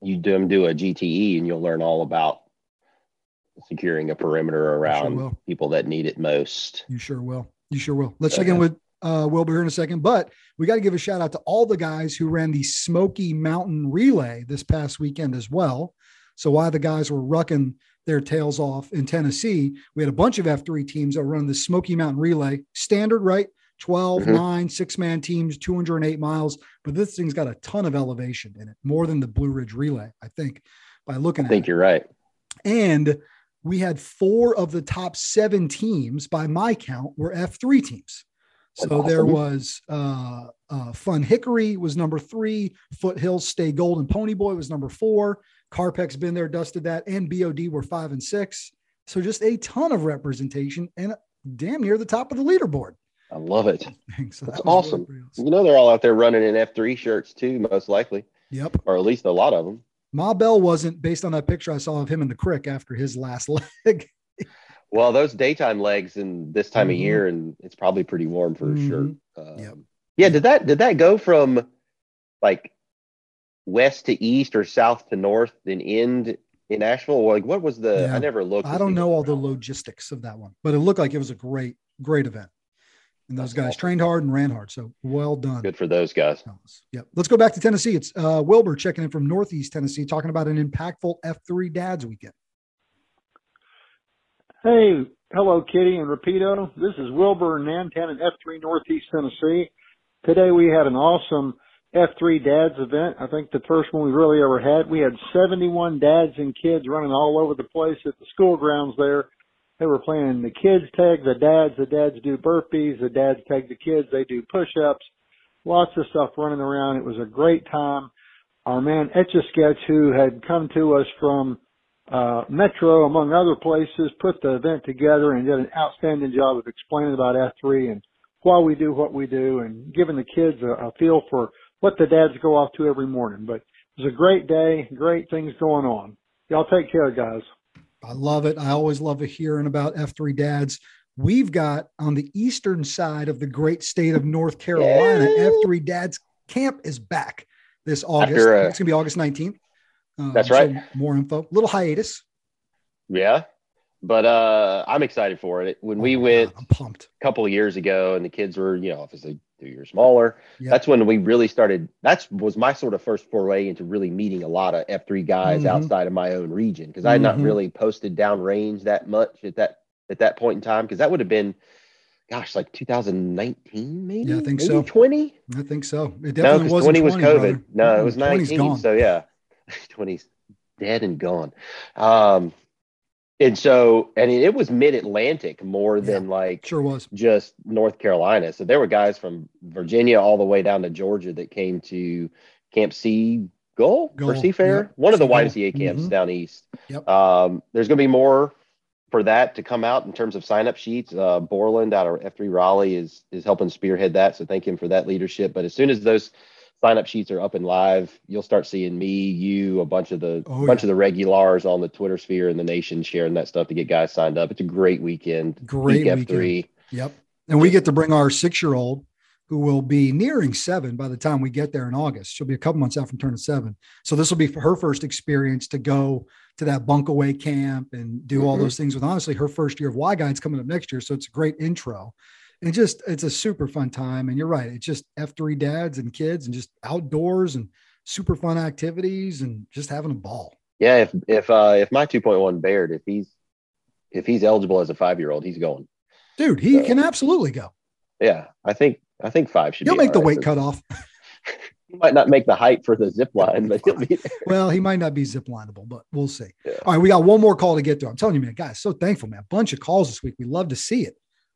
You 0.03 0.17
do 0.17 0.31
them 0.31 0.47
do 0.47 0.65
a 0.65 0.73
GTE, 0.73 1.37
and 1.37 1.47
you'll 1.47 1.61
learn 1.61 1.81
all 1.81 2.01
about 2.01 2.41
securing 3.67 4.09
a 4.09 4.15
perimeter 4.15 4.75
around 4.75 5.15
will. 5.15 5.37
people 5.47 5.69
that 5.69 5.87
need 5.87 6.05
it 6.05 6.17
most. 6.17 6.85
You 6.87 6.97
sure 6.97 7.21
will. 7.21 7.47
You 7.69 7.79
sure 7.79 7.95
will. 7.95 8.13
Let's 8.19 8.35
check 8.35 8.47
in 8.47 8.57
with 8.57 8.75
uh, 9.01 9.27
Wilbur 9.29 9.53
here 9.53 9.61
in 9.61 9.67
a 9.67 9.71
second, 9.71 10.01
but 10.01 10.31
we 10.57 10.65
got 10.65 10.75
to 10.75 10.81
give 10.81 10.93
a 10.93 10.97
shout 10.97 11.21
out 11.21 11.31
to 11.33 11.39
all 11.39 11.65
the 11.65 11.77
guys 11.77 12.15
who 12.15 12.29
ran 12.29 12.51
the 12.51 12.63
Smoky 12.63 13.33
Mountain 13.33 13.91
Relay 13.91 14.45
this 14.47 14.63
past 14.63 14.99
weekend 14.99 15.35
as 15.35 15.49
well. 15.49 15.93
So 16.35 16.51
while 16.51 16.71
the 16.71 16.79
guys 16.79 17.11
were 17.11 17.21
rucking 17.21 17.75
their 18.05 18.21
tails 18.21 18.59
off 18.59 18.91
in 18.91 19.05
Tennessee, 19.05 19.75
we 19.95 20.03
had 20.03 20.09
a 20.09 20.15
bunch 20.15 20.39
of 20.39 20.45
F3 20.45 20.87
teams 20.87 21.15
that 21.15 21.23
run 21.23 21.47
the 21.47 21.53
Smoky 21.53 21.95
Mountain 21.95 22.19
Relay 22.19 22.61
standard, 22.73 23.19
right? 23.19 23.47
12, 23.83 24.23
Mhm. 24.23 24.33
nine, 24.33 24.69
six 24.69 24.97
man 24.97 25.19
teams, 25.19 25.57
208 25.57 26.17
miles. 26.17 26.57
But 26.85 26.95
this 26.95 27.17
thing's 27.17 27.33
got 27.33 27.49
a 27.49 27.55
ton 27.55 27.85
of 27.85 27.95
elevation 27.95 28.55
in 28.57 28.69
it, 28.69 28.77
more 28.81 29.05
than 29.05 29.19
the 29.19 29.27
Blue 29.27 29.49
Ridge 29.49 29.73
Relay, 29.73 30.09
I 30.23 30.29
think, 30.29 30.61
by 31.05 31.17
looking 31.17 31.45
I 31.45 31.49
think 31.49 31.65
it. 31.65 31.67
you're 31.67 31.77
right. 31.77 32.05
And 32.63 33.17
we 33.61 33.79
had 33.79 33.99
four 33.99 34.55
of 34.55 34.71
the 34.71 34.81
top 34.81 35.17
seven 35.17 35.67
teams, 35.67 36.29
by 36.29 36.47
my 36.47 36.73
count, 36.75 37.11
were 37.17 37.33
F3 37.35 37.81
teams. 37.81 38.23
So 38.75 38.87
That's 38.87 39.07
there 39.09 39.25
was 39.25 39.81
uh, 39.89 40.45
uh, 40.69 40.93
Fun 40.93 41.21
Hickory 41.21 41.75
was 41.75 41.97
number 41.97 42.17
three, 42.19 42.73
Foothills 43.01 43.45
Stay 43.45 43.73
Golden 43.73 44.07
Pony 44.07 44.33
Boy 44.33 44.55
was 44.55 44.69
number 44.69 44.87
four, 44.89 45.39
Carpex 45.73 46.17
been 46.17 46.33
there, 46.33 46.47
dusted 46.47 46.85
that, 46.85 47.03
and 47.05 47.29
BOD 47.29 47.67
were 47.67 47.83
five 47.83 48.13
and 48.13 48.23
six. 48.23 48.71
So 49.07 49.19
just 49.19 49.43
a 49.43 49.57
ton 49.57 49.91
of 49.91 50.05
representation 50.05 50.87
and 50.95 51.15
damn 51.57 51.81
near 51.81 51.97
the 51.97 52.05
top 52.05 52.31
of 52.31 52.37
the 52.37 52.43
leaderboard. 52.45 52.93
I 53.33 53.37
love 53.37 53.67
it. 53.67 53.85
So 54.31 54.45
That's 54.45 54.57
that 54.61 54.65
was 54.65 54.91
really 54.91 55.21
awesome. 55.27 55.45
You 55.45 55.49
know 55.51 55.63
they're 55.63 55.75
all 55.77 55.89
out 55.89 56.01
there 56.03 56.13
running 56.13 56.43
in 56.43 56.53
F3 56.55 56.95
shirts 56.97 57.33
too, 57.33 57.59
most 57.71 57.89
likely, 57.89 58.25
Yep. 58.51 58.77
or 58.85 58.95
at 58.95 59.03
least 59.03 59.25
a 59.25 59.31
lot 59.31 59.53
of 59.53 59.65
them. 59.65 59.83
Ma 60.11 60.33
Bell 60.35 60.61
wasn't 60.61 61.01
based 61.01 61.25
on 61.25 61.31
that 61.31 61.47
picture 61.47 61.71
I 61.71 61.79
saw 61.79 61.99
of 62.01 62.09
him 62.09 62.21
in 62.21 62.27
the 62.27 62.35
crick 62.35 62.67
after 62.67 62.93
his 62.93 63.17
last 63.17 63.49
leg. 63.85 64.07
Well, 64.91 65.11
those 65.11 65.33
daytime 65.33 65.79
legs 65.79 66.17
and 66.17 66.53
this 66.53 66.69
time 66.69 66.89
Mhm. 66.89 66.91
of 66.91 66.97
year, 66.97 67.27
and 67.27 67.55
it's 67.61 67.73
probably 67.75 68.03
pretty 68.03 68.27
warm 68.27 68.53
for 68.53 68.67
Mhm. 68.67 68.87
sure. 68.87 69.43
Um, 69.43 69.85
Yeah, 70.17 70.29
did 70.29 70.43
that 70.43 70.67
did 70.67 70.77
that 70.77 70.97
go 70.97 71.17
from 71.17 71.67
like 72.43 72.71
west 73.65 74.05
to 74.05 74.23
east 74.23 74.55
or 74.55 74.63
south 74.63 75.09
to 75.09 75.15
north 75.15 75.53
and 75.65 75.81
end 75.81 76.37
in 76.69 76.79
Nashville? 76.79 77.25
Like, 77.25 77.45
what 77.45 77.63
was 77.63 77.79
the? 77.79 78.01
Yeah. 78.07 78.15
I 78.15 78.19
never 78.19 78.43
looked. 78.43 78.67
I 78.67 78.77
don't 78.77 78.93
know 78.93 79.09
all 79.11 79.23
the 79.23 79.33
logistics 79.35 80.11
of 80.11 80.21
that 80.21 80.37
one, 80.37 80.53
but 80.63 80.75
it 80.75 80.79
looked 80.79 80.99
like 80.99 81.13
it 81.15 81.17
was 81.17 81.31
a 81.31 81.35
great, 81.35 81.75
great 82.03 82.27
event. 82.27 82.49
And 83.29 83.37
those 83.37 83.53
guys 83.53 83.75
trained 83.77 84.01
hard 84.01 84.23
and 84.23 84.33
ran 84.33 84.51
hard. 84.51 84.69
So 84.69 84.93
well 85.01 85.35
done. 85.35 85.61
Good 85.61 85.77
for 85.77 85.87
those 85.87 86.11
guys. 86.13 86.43
Yep. 86.91 87.07
Let's 87.15 87.29
go 87.29 87.37
back 87.37 87.53
to 87.53 87.59
Tennessee. 87.59 87.95
It's 87.95 88.11
uh, 88.15 88.43
Wilbur 88.45 88.75
checking 88.75 89.03
in 89.03 89.09
from 89.09 89.27
Northeast 89.27 89.71
Tennessee, 89.71 90.05
talking 90.05 90.29
about 90.29 90.47
an 90.47 90.57
impactful 90.57 91.15
F3 91.25 91.73
Dads 91.73 92.05
weekend. 92.05 92.33
Hey, 94.63 95.03
hello, 95.33 95.61
Kitty 95.61 95.97
and 95.97 96.07
Rapido. 96.07 96.73
This 96.75 96.93
is 96.97 97.11
Wilbur 97.11 97.59
Nantan 97.59 98.11
in 98.11 98.17
F3 98.17 98.61
Northeast 98.61 99.05
Tennessee. 99.11 99.69
Today 100.25 100.51
we 100.51 100.67
had 100.67 100.87
an 100.87 100.95
awesome 100.95 101.55
F3 101.95 102.43
Dads 102.43 102.75
event. 102.79 103.17
I 103.19 103.27
think 103.27 103.51
the 103.51 103.61
first 103.67 103.93
one 103.93 104.05
we 104.05 104.11
really 104.11 104.41
ever 104.41 104.59
had. 104.59 104.89
We 104.89 104.99
had 104.99 105.13
71 105.33 105.99
dads 105.99 106.33
and 106.37 106.55
kids 106.59 106.85
running 106.87 107.11
all 107.11 107.37
over 107.37 107.53
the 107.53 107.67
place 107.69 107.97
at 108.05 108.17
the 108.19 108.25
school 108.33 108.57
grounds 108.57 108.95
there. 108.97 109.25
They 109.79 109.85
were 109.85 109.99
playing 109.99 110.41
the 110.41 110.51
kids 110.51 110.85
tag 110.95 111.23
the 111.23 111.33
dads. 111.33 111.73
The 111.77 111.85
dads 111.85 112.15
do 112.23 112.37
burpees. 112.37 112.99
The 113.01 113.09
dads 113.09 113.39
tag 113.47 113.69
the 113.69 113.75
kids. 113.75 114.07
They 114.11 114.23
do 114.23 114.43
push-ups. 114.51 115.05
Lots 115.65 115.91
of 115.97 116.05
stuff 116.09 116.31
running 116.37 116.59
around. 116.59 116.97
It 116.97 117.05
was 117.05 117.17
a 117.21 117.29
great 117.29 117.65
time. 117.71 118.09
Our 118.65 118.81
man 118.81 119.09
Etch 119.13 119.33
a 119.33 119.41
Sketch, 119.51 119.81
who 119.87 120.11
had 120.11 120.45
come 120.47 120.69
to 120.73 120.95
us 120.95 121.07
from 121.19 121.59
uh, 122.11 122.43
Metro, 122.49 123.05
among 123.05 123.33
other 123.33 123.55
places, 123.61 124.11
put 124.21 124.41
the 124.41 124.55
event 124.55 124.83
together 124.85 125.33
and 125.33 125.45
did 125.45 125.55
an 125.55 125.69
outstanding 125.75 126.33
job 126.35 126.57
of 126.57 126.67
explaining 126.67 127.13
about 127.13 127.35
F3 127.35 127.91
and 127.91 128.03
why 128.41 128.59
we 128.59 128.75
do 128.75 128.93
what 128.93 129.13
we 129.13 129.25
do 129.25 129.59
and 129.59 129.93
giving 129.93 130.15
the 130.15 130.23
kids 130.23 130.61
a, 130.61 130.87
a 130.87 130.91
feel 130.99 131.23
for 131.29 131.49
what 131.79 131.93
the 131.97 132.05
dads 132.05 132.33
go 132.41 132.55
off 132.55 132.71
to 132.77 132.87
every 132.87 133.07
morning. 133.07 133.45
But 133.45 133.57
it 133.97 134.03
was 134.03 134.13
a 134.13 134.15
great 134.15 134.47
day, 134.47 134.87
great 134.95 135.29
things 135.29 135.53
going 135.59 135.85
on. 135.85 136.17
Y'all 136.49 136.65
take 136.65 136.91
care, 136.91 137.11
guys. 137.11 137.41
I 138.03 138.13
love 138.13 138.45
it. 138.45 138.57
I 138.57 138.71
always 138.71 138.99
love 138.99 139.19
hearing 139.21 139.67
about 139.67 139.95
F3 139.95 140.35
dads. 140.35 140.79
We've 141.15 141.51
got 141.51 141.87
on 141.99 142.15
the 142.15 142.29
eastern 142.33 142.83
side 142.83 143.29
of 143.29 143.39
the 143.39 143.47
great 143.47 143.83
state 143.83 144.15
of 144.15 144.25
North 144.25 144.57
Carolina, 144.57 145.25
F3 145.25 145.85
dads 145.85 146.19
camp 146.47 146.81
is 146.83 146.99
back 146.99 147.47
this 147.85 148.03
August. 148.03 148.37
After, 148.37 148.55
uh, 148.55 148.67
it's 148.67 148.79
going 148.79 148.85
to 148.85 148.89
be 148.89 148.91
August 148.91 149.17
19th. 149.17 149.55
Uh, 150.19 150.31
That's 150.31 150.47
so 150.47 150.55
right. 150.55 150.95
more 150.95 151.15
info. 151.15 151.47
Little 151.51 151.67
hiatus. 151.67 152.23
Yeah, 153.09 153.43
but 154.01 154.25
uh, 154.25 154.85
I'm 154.87 155.03
excited 155.03 155.39
for 155.39 155.61
it. 155.63 155.77
When 155.81 155.99
we 155.99 156.15
went 156.15 156.53
I'm 156.57 156.65
pumped. 156.65 157.09
a 157.21 157.25
couple 157.25 157.45
of 157.45 157.51
years 157.51 157.75
ago, 157.75 158.15
and 158.15 158.23
the 158.23 158.29
kids 158.29 158.57
were, 158.57 158.75
you 158.75 158.89
know, 158.89 159.01
obviously 159.01 159.39
two 159.63 159.69
years 159.69 159.89
smaller. 159.89 160.37
Yeah. 160.59 160.71
That's 160.71 160.87
when 160.87 161.05
we 161.05 161.17
really 161.17 161.47
started. 161.47 161.89
That's 162.01 162.29
was 162.31 162.57
my 162.57 162.73
sort 162.73 162.93
of 162.93 163.01
first 163.01 163.29
foray 163.29 163.67
into 163.67 163.83
really 163.83 164.09
meeting 164.09 164.43
a 164.43 164.47
lot 164.47 164.75
of 164.75 164.85
F3 164.87 165.25
guys 165.25 165.63
Mhm. 165.63 165.67
outside 165.67 166.07
of 166.07 166.13
my 166.13 166.33
own 166.35 166.49
region 166.51 166.87
because 166.87 167.05
I 167.05 167.13
had 167.13 167.21
not 167.21 167.37
Mhm. 167.37 167.43
really 167.45 167.69
posted 167.69 168.15
downrange 168.15 168.83
that 168.83 169.07
much 169.07 169.43
at 169.43 169.55
that 169.55 169.79
at 170.09 170.19
that 170.19 170.37
point 170.37 170.57
in 170.57 170.61
time 170.61 170.85
because 170.85 170.97
that 170.97 171.09
would 171.09 171.21
have 171.21 171.29
been, 171.29 171.55
gosh, 172.29 172.55
like 172.55 172.71
2019 172.73 174.05
maybe. 174.05 174.29
Yeah, 174.31 174.37
I 174.37 174.41
think 174.41 174.59
maybe 174.59 174.67
so. 174.73 174.83
20. 174.83 175.33
I 175.57 175.61
think 175.63 175.85
so. 175.85 176.05
It 176.05 176.21
No, 176.21 176.31
definitely 176.31 176.57
because 176.59 176.71
wasn't 176.71 176.95
20 176.97 177.01
was 177.01 177.13
20, 177.13 177.27
COVID. 177.27 177.39
brother. 177.39 177.63
No, 177.73 178.01
it 178.01 178.03
was 178.03 178.17
19. 178.17 178.57
gone. 178.57 178.77
So 178.77 178.93
yeah, 178.93 179.23
20's 179.89 180.27
dead 180.79 181.03
and 181.03 181.17
gone. 181.17 181.53
Um, 181.95 182.53
and 183.39 183.57
so, 183.57 184.11
and 184.15 184.31
it, 184.31 184.43
it 184.43 184.53
was 184.53 184.69
mid 184.71 184.95
Atlantic 184.95 185.63
more 185.63 185.99
than 186.01 186.27
like 186.27 186.65
Sure 186.65 186.81
was. 186.81 187.07
just 187.13 187.53
North 187.65 187.97
Carolina. 187.99 188.53
So 188.53 188.63
there 188.63 188.79
were 188.79 188.87
guys 188.87 189.17
from 189.17 189.49
Virginia 189.61 190.19
all 190.19 190.37
the 190.37 190.43
way 190.43 190.61
down 190.61 190.83
to 190.83 190.89
Georgia 190.89 191.33
that 191.33 191.51
came 191.51 191.81
to 191.81 192.29
Camp 192.73 192.93
Sea 192.93 193.47
Gull 193.77 194.13
or 194.21 194.33
Gull, 194.33 194.35
Seafarer, 194.41 194.83
yep. 194.83 194.91
one 194.95 195.13
of 195.13 195.19
the. 195.19 195.27
YMCA 195.27 195.75
camps 195.75 196.03
Mhm. 196.03 196.09
down 196.09 196.29
east. 196.29 196.65
Yep. 196.89 197.07
Um, 197.09 197.63
there's 197.73 197.87
going 197.87 197.97
to 197.97 198.03
be 198.03 198.07
more 198.07 198.53
for 199.09 199.23
that 199.23 199.55
to 199.55 199.63
come 199.63 199.83
out 199.83 200.05
in 200.05 200.13
terms 200.13 200.35
of 200.35 200.45
sign 200.45 200.67
up 200.67 200.75
sheets. 200.77 201.13
Uh, 201.13 201.39
Borland 201.39 201.93
out 201.93 202.07
of 202.07 202.21
F3 202.35 202.49
Raleigh 202.51 202.95
is 202.95 203.23
is 203.31 203.43
helping 203.43 203.69
spearhead 203.69 204.13
that. 204.13 204.35
So 204.35 204.45
thank 204.45 204.67
him 204.67 204.77
for 204.77 204.87
that 204.89 205.07
leadership. 205.07 205.53
But 205.53 205.65
as 205.65 205.73
soon 205.73 205.89
as 205.89 206.01
those 206.01 206.31
sign 206.83 206.97
up 206.97 207.07
sheets 207.07 207.31
are 207.31 207.39
up 207.39 207.55
and 207.55 207.65
live. 207.65 208.11
You'll 208.27 208.41
start 208.41 208.67
seeing 208.67 208.97
me, 208.99 209.07
you, 209.07 209.79
a 209.79 209.85
bunch 209.85 210.11
of 210.11 210.19
the 210.19 210.43
Oh, 210.47 210.67
bunch 210.67 210.81
yeah. 210.81 210.85
of 210.85 210.87
the 210.89 210.95
regulars 210.95 211.65
on 211.65 211.79
the 211.79 211.87
Twitter 211.87 212.17
sphere 212.17 212.49
and 212.49 212.59
the 212.59 212.63
nation 212.63 213.01
sharing 213.03 213.33
that 213.35 213.47
stuff 213.47 213.67
to 213.69 213.73
get 213.73 213.87
guys 213.87 214.11
signed 214.11 214.37
up. 214.37 214.51
It's 214.51 214.59
a 214.59 214.65
great 214.65 215.01
weekend. 215.01 215.65
Great 215.65 215.99
weekend. 216.03 216.27
F3. 216.27 216.67
Yep. 216.91 217.13
And 217.47 217.61
we 217.61 217.69
get 217.69 217.85
to 217.85 217.93
bring 217.93 218.11
our 218.11 218.29
six 218.29 218.61
year 218.61 218.73
old 218.73 219.05
who 219.47 219.59
will 219.59 219.81
be 219.81 220.11
nearing 220.11 220.53
seven 220.53 220.97
by 220.97 221.07
the 221.07 221.15
time 221.15 221.39
we 221.39 221.49
get 221.49 221.71
there 221.71 221.87
in 221.87 221.95
August. 221.95 222.33
She'll 222.33 222.47
be 222.47 222.53
a 222.53 222.57
couple 222.57 222.79
months 222.81 222.97
out 222.97 223.07
from 223.07 223.17
turning 223.17 223.37
seven. 223.37 223.77
So 224.03 224.17
this 224.17 224.29
will 224.29 224.37
be 224.37 224.47
her 224.47 224.75
first 224.75 225.05
experience 225.05 225.67
to 225.69 225.77
go 225.77 226.25
to 226.57 226.65
that 226.65 226.85
bunk 226.85 227.07
away 227.07 227.31
camp 227.33 227.93
and 227.93 228.27
do 228.27 228.43
all 228.43 228.57
Mhm. 228.57 228.61
those 228.61 228.75
things 228.77 228.93
with 228.93 229.03
honestly 229.05 229.33
her 229.35 229.47
first 229.47 229.79
year 229.79 229.87
of 229.89 229.95
Y 229.95 230.15
Guides 230.15 230.41
coming 230.41 230.59
up 230.59 230.65
next 230.65 230.91
year. 230.91 230.99
So 230.99 231.13
it's 231.13 231.27
a 231.27 231.31
great 231.31 231.55
intro. 231.61 232.13
And 232.63 232.73
just 232.73 233.03
it's 233.07 233.23
a 233.23 233.29
super 233.29 233.67
fun 233.67 233.89
time. 233.89 234.29
And 234.29 234.37
you're 234.37 234.47
right. 234.47 234.67
It's 234.71 234.85
just 234.85 235.05
F3 235.19 235.57
dads 235.59 235.97
and 235.97 236.13
kids 236.13 236.45
and 236.45 236.53
just 236.53 236.69
outdoors 236.83 237.55
and 237.55 237.67
super 238.05 238.35
fun 238.35 238.57
activities 238.57 239.41
and 239.41 239.67
just 239.71 239.89
having 239.89 240.11
a 240.11 240.15
ball. 240.15 240.55
Yeah, 240.79 240.97
if 240.97 241.13
if 241.27 241.49
uh 241.49 241.75
if 241.77 241.91
my 241.91 242.05
2.1 242.05 242.61
Baird, 242.61 242.91
if 242.91 243.01
he's 243.05 243.29
if 244.11 244.25
he's 244.25 244.43
eligible 244.43 244.79
as 244.79 244.89
a 244.89 244.95
five 244.95 245.19
year 245.19 245.31
old, 245.31 245.43
he's 245.43 245.57
going. 245.57 245.87
Dude, 246.37 246.59
he 246.59 246.79
So- 246.79 246.85
can 246.85 246.99
absolutely 246.99 247.51
go. 247.51 247.73
Yeah, 248.19 248.47
I 248.63 248.73
think 248.73 248.99
I 249.21 249.29
think 249.29 249.49
five 249.49 249.75
should 249.75 249.87
He'll 249.87 249.95
be 249.95 250.03
make 250.05 250.13
the 250.13 250.19
right. 250.19 250.25
weight 250.27 250.41
cutoff. 250.41 250.81
He 251.87 251.99
might 251.99 252.15
not 252.15 252.27
make 252.27 252.47
the 252.47 252.55
height 252.55 252.83
for 252.85 252.95
the 252.95 253.11
zip 253.11 253.29
line, 253.35 253.67
but 253.67 253.81
he'll 253.85 253.95
be 253.95 254.05
there. 254.15 254.17
Well, 254.47 254.71
he 254.71 254.79
might 254.79 254.97
not 254.97 255.13
be 255.13 255.25
ziplineable, 255.25 255.87
but 255.87 256.01
we'll 256.11 256.27
see. 256.27 256.49
All 256.87 256.93
right, 256.93 256.97
we 256.97 257.07
got 257.09 257.23
one 257.23 257.39
more 257.39 257.55
call 257.55 257.75
to 257.75 257.83
get 257.83 257.99
to. 257.99 258.07
I'm 258.09 258.15
telling 258.15 258.33
you, 258.33 258.41
man, 258.41 258.55
guys, 258.55 258.79
so 258.79 258.93
thankful, 258.93 259.29
man. 259.29 259.43
Bunch 259.47 259.73
of 259.73 259.79
calls 259.79 260.09
this 260.09 260.23
week. 260.23 260.33
We 260.39 260.45
love 260.45 260.69
to 260.69 260.75
see 260.75 261.03
it. 261.05 261.13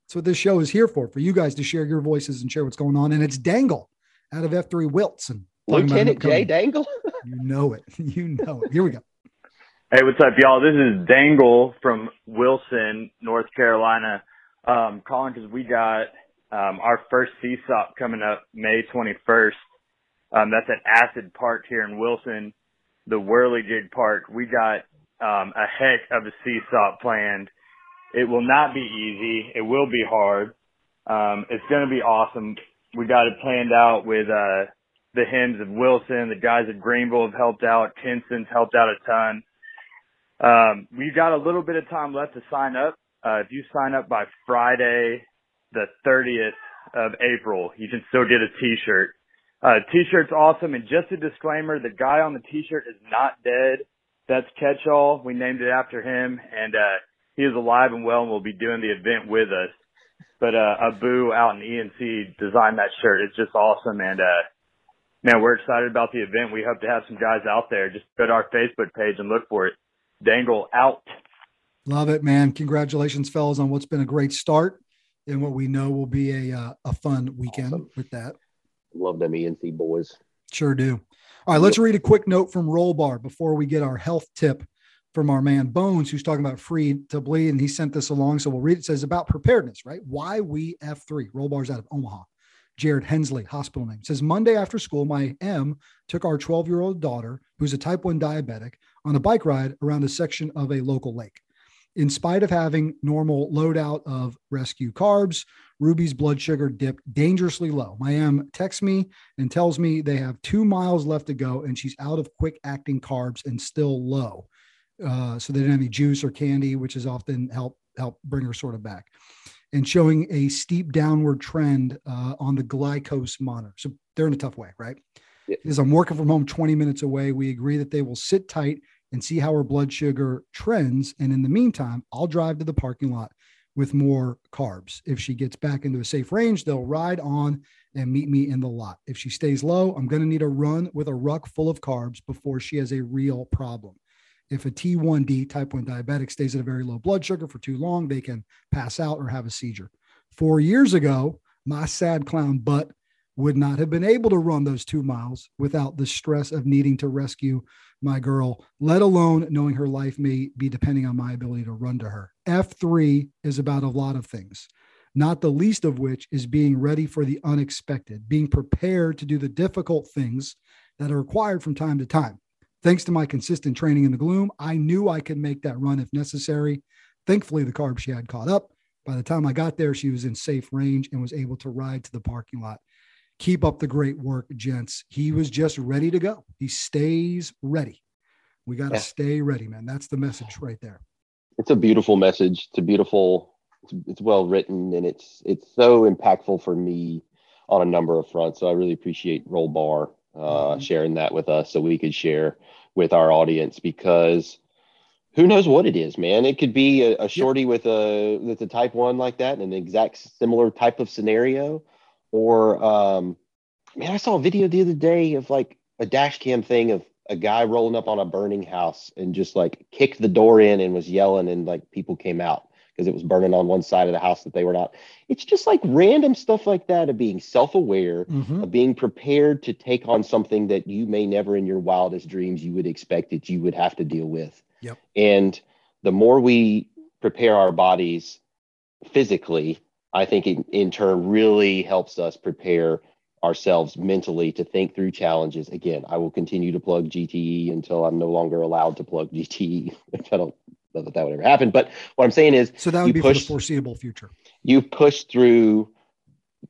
That's 0.07 0.15
what 0.15 0.23
this 0.23 0.37
show 0.37 0.61
is 0.61 0.69
here 0.69 0.87
for, 0.87 1.09
for 1.09 1.19
you 1.19 1.33
guys 1.33 1.53
to 1.55 1.63
share 1.63 1.83
your 1.83 1.99
voices 1.99 2.41
and 2.41 2.49
share 2.49 2.63
what's 2.63 2.77
going 2.77 2.95
on. 2.95 3.11
And 3.11 3.21
it's 3.21 3.37
Dangle 3.37 3.89
out 4.33 4.45
of 4.45 4.51
F3 4.51 4.89
Wilson. 4.89 5.47
talking 5.69 5.83
about 5.83 5.91
Lieutenant 5.91 6.21
Jay 6.21 6.45
Dangle. 6.45 6.87
You 7.25 7.43
know 7.43 7.73
it. 7.73 7.83
You 7.97 8.37
know 8.39 8.61
it. 8.61 8.71
Here 8.71 8.83
we 8.83 8.91
go. 8.91 8.99
Hey, 9.91 9.99
what's 10.03 10.19
up, 10.21 10.37
y'all? 10.37 10.61
This 10.61 10.75
is 10.75 11.05
Dangle 11.09 11.75
from 11.81 12.07
Wilson, 12.25 13.11
North 13.19 13.47
Carolina. 13.53 14.23
Um, 14.65 15.01
calling 15.05 15.33
because 15.33 15.51
we 15.51 15.63
got 15.63 16.03
um, 16.53 16.79
our 16.79 17.01
first 17.09 17.33
CSOP 17.43 17.95
coming 17.99 18.21
up 18.21 18.43
May 18.53 18.83
21st. 18.95 19.51
Um, 20.31 20.51
that's 20.51 20.69
at 20.69 21.09
Acid 21.09 21.33
Park 21.33 21.65
here 21.67 21.83
in 21.83 21.99
Wilson, 21.99 22.53
the 23.07 23.17
Whirligig 23.17 23.91
Park. 23.91 24.29
We 24.31 24.45
got 24.45 24.85
um, 25.19 25.51
a 25.53 25.65
heck 25.67 25.99
of 26.11 26.23
a 26.25 26.47
CSOP 26.47 27.01
planned. 27.01 27.49
It 28.13 28.27
will 28.27 28.45
not 28.45 28.73
be 28.73 28.81
easy. 28.81 29.51
It 29.55 29.61
will 29.61 29.87
be 29.87 30.03
hard. 30.07 30.53
Um, 31.05 31.45
it's 31.49 31.63
going 31.69 31.87
to 31.87 31.89
be 31.89 32.01
awesome. 32.01 32.55
We 32.97 33.05
got 33.05 33.27
it 33.27 33.33
planned 33.41 33.71
out 33.73 34.03
with 34.05 34.27
uh, 34.27 34.71
the 35.13 35.23
hymns 35.29 35.61
of 35.61 35.69
Wilson. 35.69 36.29
The 36.29 36.39
guys 36.41 36.65
at 36.69 36.79
Greenville 36.79 37.25
have 37.25 37.37
helped 37.37 37.63
out. 37.63 37.91
Kinston's 38.01 38.47
helped 38.51 38.75
out 38.75 38.89
a 38.89 38.97
ton. 39.05 39.43
Um, 40.39 40.87
we've 40.97 41.15
got 41.15 41.33
a 41.33 41.37
little 41.37 41.63
bit 41.63 41.75
of 41.75 41.89
time 41.89 42.13
left 42.13 42.33
to 42.35 42.41
sign 42.51 42.75
up. 42.75 42.95
Uh, 43.23 43.39
if 43.39 43.47
you 43.51 43.63
sign 43.73 43.93
up 43.93 44.07
by 44.07 44.25
Friday, 44.45 45.23
the 45.73 45.85
30th 46.05 46.51
of 46.93 47.13
April, 47.21 47.71
you 47.77 47.89
can 47.89 48.03
still 48.09 48.23
get 48.23 48.41
a 48.41 48.47
t-shirt. 48.59 49.09
Uh, 49.61 49.79
t-shirt's 49.91 50.31
awesome. 50.31 50.75
And 50.75 50.83
just 50.83 51.11
a 51.11 51.17
disclaimer, 51.17 51.79
the 51.79 51.89
guy 51.89 52.19
on 52.21 52.33
the 52.33 52.39
t-shirt 52.51 52.83
is 52.87 53.01
not 53.11 53.33
dead. 53.43 53.85
That's 54.29 54.47
Catchall. 54.59 55.23
We 55.25 55.33
named 55.33 55.61
it 55.61 55.69
after 55.69 56.01
him 56.01 56.39
and, 56.39 56.75
uh, 56.75 56.99
he 57.37 57.43
is 57.43 57.55
alive 57.55 57.93
and 57.93 58.03
well 58.03 58.23
and 58.23 58.29
will 58.29 58.41
be 58.41 58.53
doing 58.53 58.81
the 58.81 58.91
event 58.91 59.29
with 59.29 59.49
us. 59.49 59.69
But, 60.39 60.53
uh, 60.53 60.75
Abu 60.81 61.31
out 61.31 61.55
in 61.55 61.61
ENC 61.61 62.35
designed 62.37 62.77
that 62.77 62.89
shirt. 63.01 63.21
It's 63.21 63.35
just 63.35 63.55
awesome. 63.55 64.01
And, 64.01 64.19
uh, 64.19 64.43
man, 65.23 65.41
we're 65.41 65.55
excited 65.55 65.89
about 65.89 66.11
the 66.11 66.19
event. 66.19 66.51
We 66.51 66.65
hope 66.67 66.81
to 66.81 66.87
have 66.87 67.03
some 67.07 67.17
guys 67.17 67.41
out 67.49 67.69
there. 67.69 67.89
Just 67.89 68.05
go 68.17 68.25
to 68.25 68.33
our 68.33 68.49
Facebook 68.49 68.93
page 68.93 69.15
and 69.19 69.29
look 69.29 69.47
for 69.49 69.67
it. 69.67 69.73
Dangle 70.23 70.67
out. 70.73 71.03
Love 71.85 72.09
it, 72.09 72.23
man. 72.23 72.51
Congratulations, 72.51 73.29
fellas, 73.29 73.59
on 73.59 73.69
what's 73.69 73.85
been 73.85 74.01
a 74.01 74.05
great 74.05 74.33
start 74.33 74.81
and 75.27 75.41
what 75.41 75.53
we 75.53 75.67
know 75.67 75.89
will 75.89 76.05
be 76.05 76.51
a, 76.51 76.57
uh, 76.57 76.73
a 76.85 76.93
fun 76.93 77.35
weekend 77.37 77.87
with 77.95 78.09
that. 78.09 78.35
Love 78.93 79.19
them 79.19 79.33
ENC 79.33 79.75
boys. 79.77 80.11
Sure 80.51 80.73
do. 80.75 81.01
All 81.45 81.53
right, 81.53 81.61
let's 81.61 81.77
read 81.77 81.95
a 81.95 81.99
quick 81.99 82.27
note 82.27 82.51
from 82.51 82.67
Rollbar 82.67 83.21
before 83.21 83.53
we 83.53 83.65
get 83.65 83.83
our 83.83 83.97
health 83.97 84.25
tip 84.35 84.63
from 85.17 85.31
our 85.31 85.41
man 85.41 85.65
Bones, 85.65 86.11
who's 86.11 86.21
talking 86.21 86.45
about 86.45 86.59
free 86.59 86.99
to 87.09 87.19
bleed. 87.19 87.49
And 87.49 87.59
he 87.59 87.67
sent 87.67 87.91
this 87.91 88.09
along. 88.09 88.37
So 88.37 88.51
we'll 88.51 88.61
read 88.61 88.77
it. 88.77 88.81
It 88.81 88.85
says 88.85 89.01
about 89.01 89.25
preparedness, 89.25 89.83
right? 89.83 89.99
Why 90.05 90.41
we 90.41 90.75
F3. 90.83 91.29
Roll 91.33 91.49
Bar's 91.49 91.71
out 91.71 91.79
of 91.79 91.87
Omaha. 91.91 92.21
Jared 92.77 93.03
Hensley, 93.03 93.43
hospital 93.43 93.87
name. 93.87 94.03
Says 94.03 94.21
Monday 94.21 94.55
after 94.55 94.77
school, 94.77 95.05
my 95.05 95.35
M 95.41 95.79
took 96.07 96.23
our 96.23 96.37
12 96.37 96.67
year 96.67 96.81
old 96.81 97.01
daughter, 97.01 97.41
who's 97.57 97.73
a 97.73 97.79
type 97.79 98.05
1 98.05 98.19
diabetic, 98.19 98.73
on 99.05 99.15
a 99.15 99.19
bike 99.19 99.43
ride 99.43 99.73
around 99.81 100.03
a 100.03 100.07
section 100.07 100.51
of 100.55 100.71
a 100.71 100.81
local 100.81 101.15
lake. 101.15 101.41
In 101.95 102.11
spite 102.11 102.43
of 102.43 102.51
having 102.51 102.93
normal 103.01 103.51
loadout 103.51 104.03
of 104.05 104.37
rescue 104.51 104.91
carbs, 104.91 105.47
Ruby's 105.79 106.13
blood 106.13 106.39
sugar 106.39 106.69
dipped 106.69 107.11
dangerously 107.11 107.71
low. 107.71 107.97
My 107.99 108.13
M 108.13 108.51
texts 108.53 108.83
me 108.83 109.09
and 109.39 109.49
tells 109.49 109.79
me 109.79 110.01
they 110.01 110.17
have 110.17 110.39
two 110.43 110.63
miles 110.63 111.07
left 111.07 111.25
to 111.25 111.33
go 111.33 111.63
and 111.63 111.75
she's 111.75 111.95
out 111.99 112.19
of 112.19 112.29
quick 112.37 112.59
acting 112.63 113.01
carbs 113.01 113.43
and 113.47 113.59
still 113.59 114.07
low. 114.07 114.45
Uh, 115.05 115.37
so 115.39 115.53
they 115.53 115.59
didn't 115.59 115.71
have 115.71 115.79
any 115.79 115.89
juice 115.89 116.23
or 116.23 116.31
candy, 116.31 116.75
which 116.75 116.93
has 116.93 117.05
often 117.05 117.49
helped 117.49 117.79
help 117.97 118.19
bring 118.23 118.45
her 118.45 118.53
sort 118.53 118.75
of 118.75 118.83
back. 118.83 119.07
And 119.73 119.87
showing 119.87 120.27
a 120.29 120.47
steep 120.49 120.91
downward 120.91 121.41
trend 121.41 121.99
uh, 122.05 122.35
on 122.39 122.55
the 122.55 122.63
glucose 122.63 123.39
monitor. 123.41 123.73
So 123.77 123.91
they're 124.15 124.27
in 124.27 124.33
a 124.33 124.37
tough 124.37 124.57
way, 124.57 124.69
right? 124.77 124.97
Because 125.47 125.79
I'm 125.79 125.91
working 125.91 126.15
from 126.15 126.29
home 126.29 126.45
20 126.45 126.75
minutes 126.75 127.01
away. 127.01 127.31
We 127.31 127.49
agree 127.49 127.77
that 127.77 127.91
they 127.91 128.01
will 128.01 128.15
sit 128.15 128.47
tight 128.47 128.81
and 129.11 129.23
see 129.23 129.39
how 129.39 129.53
her 129.53 129.63
blood 129.63 129.91
sugar 129.91 130.43
trends. 130.53 131.13
And 131.19 131.33
in 131.33 131.41
the 131.41 131.49
meantime, 131.49 132.03
I'll 132.13 132.27
drive 132.27 132.59
to 132.59 132.65
the 132.65 132.73
parking 132.73 133.11
lot 133.11 133.31
with 133.75 133.93
more 133.93 134.37
carbs. 134.51 135.01
If 135.05 135.19
she 135.19 135.33
gets 135.33 135.55
back 135.55 135.85
into 135.85 135.99
a 135.99 136.05
safe 136.05 136.31
range, 136.31 136.63
they'll 136.63 136.85
ride 136.85 137.19
on 137.19 137.61
and 137.95 138.11
meet 138.11 138.29
me 138.29 138.49
in 138.49 138.59
the 138.59 138.67
lot. 138.67 138.97
If 139.05 139.17
she 139.17 139.29
stays 139.29 139.63
low, 139.63 139.93
I'm 139.95 140.07
going 140.07 140.21
to 140.21 140.27
need 140.27 140.41
a 140.41 140.47
run 140.47 140.89
with 140.93 141.07
a 141.07 141.13
ruck 141.13 141.47
full 141.47 141.69
of 141.69 141.81
carbs 141.81 142.21
before 142.25 142.59
she 142.59 142.77
has 142.77 142.91
a 142.91 143.03
real 143.03 143.45
problem. 143.45 143.95
If 144.49 144.65
a 144.65 144.71
T1D 144.71 145.49
type 145.49 145.73
1 145.73 145.85
diabetic 145.85 146.31
stays 146.31 146.55
at 146.55 146.61
a 146.61 146.63
very 146.63 146.83
low 146.83 146.99
blood 146.99 147.25
sugar 147.25 147.47
for 147.47 147.59
too 147.59 147.77
long, 147.77 148.07
they 148.07 148.21
can 148.21 148.45
pass 148.71 148.99
out 148.99 149.17
or 149.17 149.27
have 149.27 149.45
a 149.45 149.51
seizure. 149.51 149.91
Four 150.31 150.59
years 150.59 150.93
ago, 150.93 151.39
my 151.65 151.85
sad 151.85 152.25
clown 152.25 152.59
butt 152.59 152.91
would 153.35 153.57
not 153.57 153.77
have 153.77 153.89
been 153.89 154.03
able 154.03 154.29
to 154.31 154.37
run 154.37 154.63
those 154.63 154.83
two 154.83 155.03
miles 155.03 155.49
without 155.59 155.97
the 155.97 156.05
stress 156.05 156.51
of 156.51 156.65
needing 156.65 156.97
to 156.97 157.07
rescue 157.07 157.61
my 158.01 158.19
girl, 158.19 158.65
let 158.79 159.01
alone 159.01 159.47
knowing 159.49 159.75
her 159.75 159.87
life 159.87 160.17
may 160.17 160.49
be 160.57 160.69
depending 160.69 161.05
on 161.05 161.15
my 161.15 161.33
ability 161.33 161.63
to 161.63 161.71
run 161.71 161.99
to 161.99 162.09
her. 162.09 162.31
F3 162.47 163.27
is 163.43 163.59
about 163.59 163.83
a 163.83 163.89
lot 163.89 164.15
of 164.15 164.25
things, 164.25 164.67
not 165.13 165.41
the 165.41 165.49
least 165.49 165.85
of 165.85 165.99
which 165.99 166.27
is 166.31 166.47
being 166.47 166.79
ready 166.79 167.05
for 167.05 167.25
the 167.25 167.39
unexpected, 167.43 168.27
being 168.27 168.47
prepared 168.47 169.17
to 169.17 169.25
do 169.25 169.37
the 169.37 169.49
difficult 169.49 170.07
things 170.13 170.55
that 170.99 171.11
are 171.11 171.17
required 171.17 171.61
from 171.61 171.75
time 171.75 171.99
to 171.99 172.05
time. 172.05 172.39
Thanks 172.83 173.03
to 173.05 173.11
my 173.11 173.25
consistent 173.25 173.75
training 173.75 174.03
in 174.03 174.11
the 174.11 174.17
gloom, 174.17 174.51
I 174.59 174.75
knew 174.77 175.09
I 175.09 175.19
could 175.19 175.37
make 175.37 175.61
that 175.63 175.79
run 175.79 175.99
if 175.99 176.11
necessary. 176.13 176.83
Thankfully, 177.25 177.63
the 177.63 177.73
carb 177.73 177.99
she 177.99 178.11
had 178.11 178.27
caught 178.27 178.47
up. 178.47 178.71
By 179.05 179.15
the 179.15 179.23
time 179.23 179.45
I 179.45 179.53
got 179.53 179.77
there, 179.77 179.93
she 179.93 180.09
was 180.09 180.25
in 180.25 180.35
safe 180.35 180.69
range 180.71 181.09
and 181.11 181.21
was 181.21 181.33
able 181.33 181.57
to 181.57 181.69
ride 181.69 182.03
to 182.03 182.11
the 182.11 182.19
parking 182.19 182.61
lot. 182.61 182.79
Keep 183.39 183.63
up 183.63 183.79
the 183.79 183.87
great 183.87 184.17
work, 184.17 184.47
gents. 184.55 185.05
He 185.09 185.31
was 185.31 185.49
just 185.49 185.77
ready 185.77 186.11
to 186.11 186.19
go. 186.19 186.43
He 186.59 186.67
stays 186.67 187.53
ready. 187.61 188.01
We 188.65 188.75
got 188.75 188.89
to 188.89 188.95
Yeah. 188.95 189.01
stay 189.01 189.41
ready, 189.41 189.67
man. 189.67 189.85
That's 189.85 190.07
the 190.07 190.17
message 190.17 190.57
right 190.59 190.79
there. 190.81 191.01
It's 191.57 191.69
a 191.71 191.75
beautiful 191.75 192.15
message. 192.15 192.67
It's 192.69 192.77
a 192.77 192.81
beautiful. 192.81 193.53
It's, 193.83 193.93
it's 194.07 194.21
well 194.21 194.45
written, 194.45 194.93
and 194.93 195.05
it's 195.05 195.41
it's 195.45 195.67
so 195.73 196.01
impactful 196.09 196.61
for 196.63 196.75
me 196.75 197.23
on 197.69 197.81
a 197.81 197.85
number 197.85 198.17
of 198.17 198.27
fronts. 198.29 198.59
So 198.59 198.67
I 198.67 198.73
really 198.73 198.91
appreciate 198.91 199.43
Roll 199.45 199.69
Bar 199.69 200.09
uh, 200.37 200.79
sharing 200.79 201.15
that 201.15 201.33
with 201.33 201.49
us, 201.49 201.71
so 201.71 201.81
we 201.81 201.97
could 201.97 202.13
share 202.13 202.57
with 202.95 203.13
our 203.13 203.31
audience 203.31 203.79
because 203.79 204.57
who 205.35 205.45
knows 205.45 205.67
what 205.67 205.85
it 205.85 205.95
is, 205.95 206.17
man? 206.17 206.45
It 206.45 206.57
could 206.57 206.73
be 206.73 207.03
a, 207.03 207.15
a 207.25 207.29
shorty 207.29 207.65
with 207.65 207.85
a 207.85 208.37
with 208.37 208.61
a 208.61 208.67
type 208.67 208.95
one 208.95 209.17
like 209.17 209.37
that, 209.37 209.59
an 209.59 209.73
exact 209.73 210.17
similar 210.17 210.71
type 210.71 210.99
of 210.99 211.09
scenario, 211.09 211.83
or 212.31 212.83
um, 212.83 213.37
man, 213.95 214.11
I 214.11 214.17
saw 214.17 214.35
a 214.35 214.41
video 214.41 214.67
the 214.67 214.81
other 214.81 214.93
day 214.93 215.35
of 215.35 215.49
like 215.49 215.77
a 215.99 216.05
dash 216.05 216.39
cam 216.39 216.63
thing 216.63 216.91
of 216.91 217.05
a 217.29 217.35
guy 217.35 217.65
rolling 217.65 217.95
up 217.95 218.07
on 218.07 218.19
a 218.19 218.25
burning 218.25 218.63
house 218.63 219.11
and 219.17 219.35
just 219.35 219.55
like 219.55 219.85
kicked 219.91 220.21
the 220.21 220.27
door 220.27 220.61
in 220.61 220.79
and 220.79 220.93
was 220.93 221.09
yelling 221.09 221.49
and 221.49 221.65
like 221.65 221.91
people 221.91 222.15
came 222.15 222.39
out 222.39 222.66
because 222.97 223.07
it 223.07 223.13
was 223.13 223.23
burning 223.23 223.53
on 223.53 223.67
one 223.67 223.83
side 223.83 224.07
of 224.07 224.13
the 224.13 224.19
house 224.19 224.43
that 224.43 224.53
they 224.53 224.63
were 224.63 224.73
not. 224.73 224.95
It's 225.29 225.45
just 225.45 225.67
like 225.67 225.79
random 225.83 226.33
stuff 226.33 226.65
like 226.65 226.87
that 226.87 227.09
of 227.09 227.17
being 227.17 227.39
self-aware, 227.39 228.25
Mhm. 228.25 228.63
of 228.63 228.71
being 228.71 228.95
prepared 228.95 229.61
to 229.63 229.73
take 229.73 230.07
on 230.07 230.23
something 230.23 230.67
that 230.67 230.87
you 230.87 231.05
may 231.05 231.27
never 231.27 231.55
in 231.55 231.67
your 231.67 231.79
wildest 231.79 232.27
dreams 232.27 232.65
you 232.65 232.73
would 232.73 232.87
expect 232.87 233.29
that 233.29 233.49
you 233.49 233.61
would 233.61 233.75
have 233.75 233.95
to 233.97 234.03
deal 234.03 234.25
with. 234.25 234.63
Yep. 234.81 234.97
And 235.15 235.61
the 236.01 236.11
more 236.11 236.39
we 236.39 236.89
prepare 237.21 237.55
our 237.55 237.71
bodies 237.71 238.39
physically, 239.11 239.79
I 240.11 240.25
think 240.25 240.47
it 240.47 240.65
in 240.71 240.89
turn 240.89 241.27
really 241.27 241.83
helps 241.83 242.17
us 242.17 242.35
prepare 242.35 243.01
ourselves 243.43 243.95
mentally 243.95 244.51
to 244.53 244.63
think 244.63 244.95
through 244.95 245.11
challenges. 245.11 245.69
Again, 245.69 246.03
I 246.09 246.17
will 246.17 246.31
continue 246.31 246.71
to 246.71 246.79
plug 246.79 247.09
GTE 247.09 247.69
until 247.71 248.05
I'm 248.05 248.17
no 248.17 248.31
longer 248.31 248.61
allowed 248.61 248.97
to 248.97 249.03
plug 249.03 249.31
GTE, 249.31 249.93
which 250.09 250.33
I 250.33 250.37
don't 250.37 250.55
know 250.97 251.03
that 251.03 251.13
that 251.13 251.25
would 251.25 251.33
ever 251.33 251.43
happen. 251.43 251.71
But 251.71 251.89
what 252.15 252.25
I'm 252.25 252.31
saying 252.31 252.53
is, 252.53 252.71
so 252.77 252.91
that 252.91 253.03
would 253.03 253.13
be 253.13 253.21
push, 253.21 253.39
for 253.39 253.43
the 253.43 253.47
foreseeable 253.47 253.95
future. 253.95 254.31
You 254.63 254.81
push 254.81 255.23
through 255.23 255.89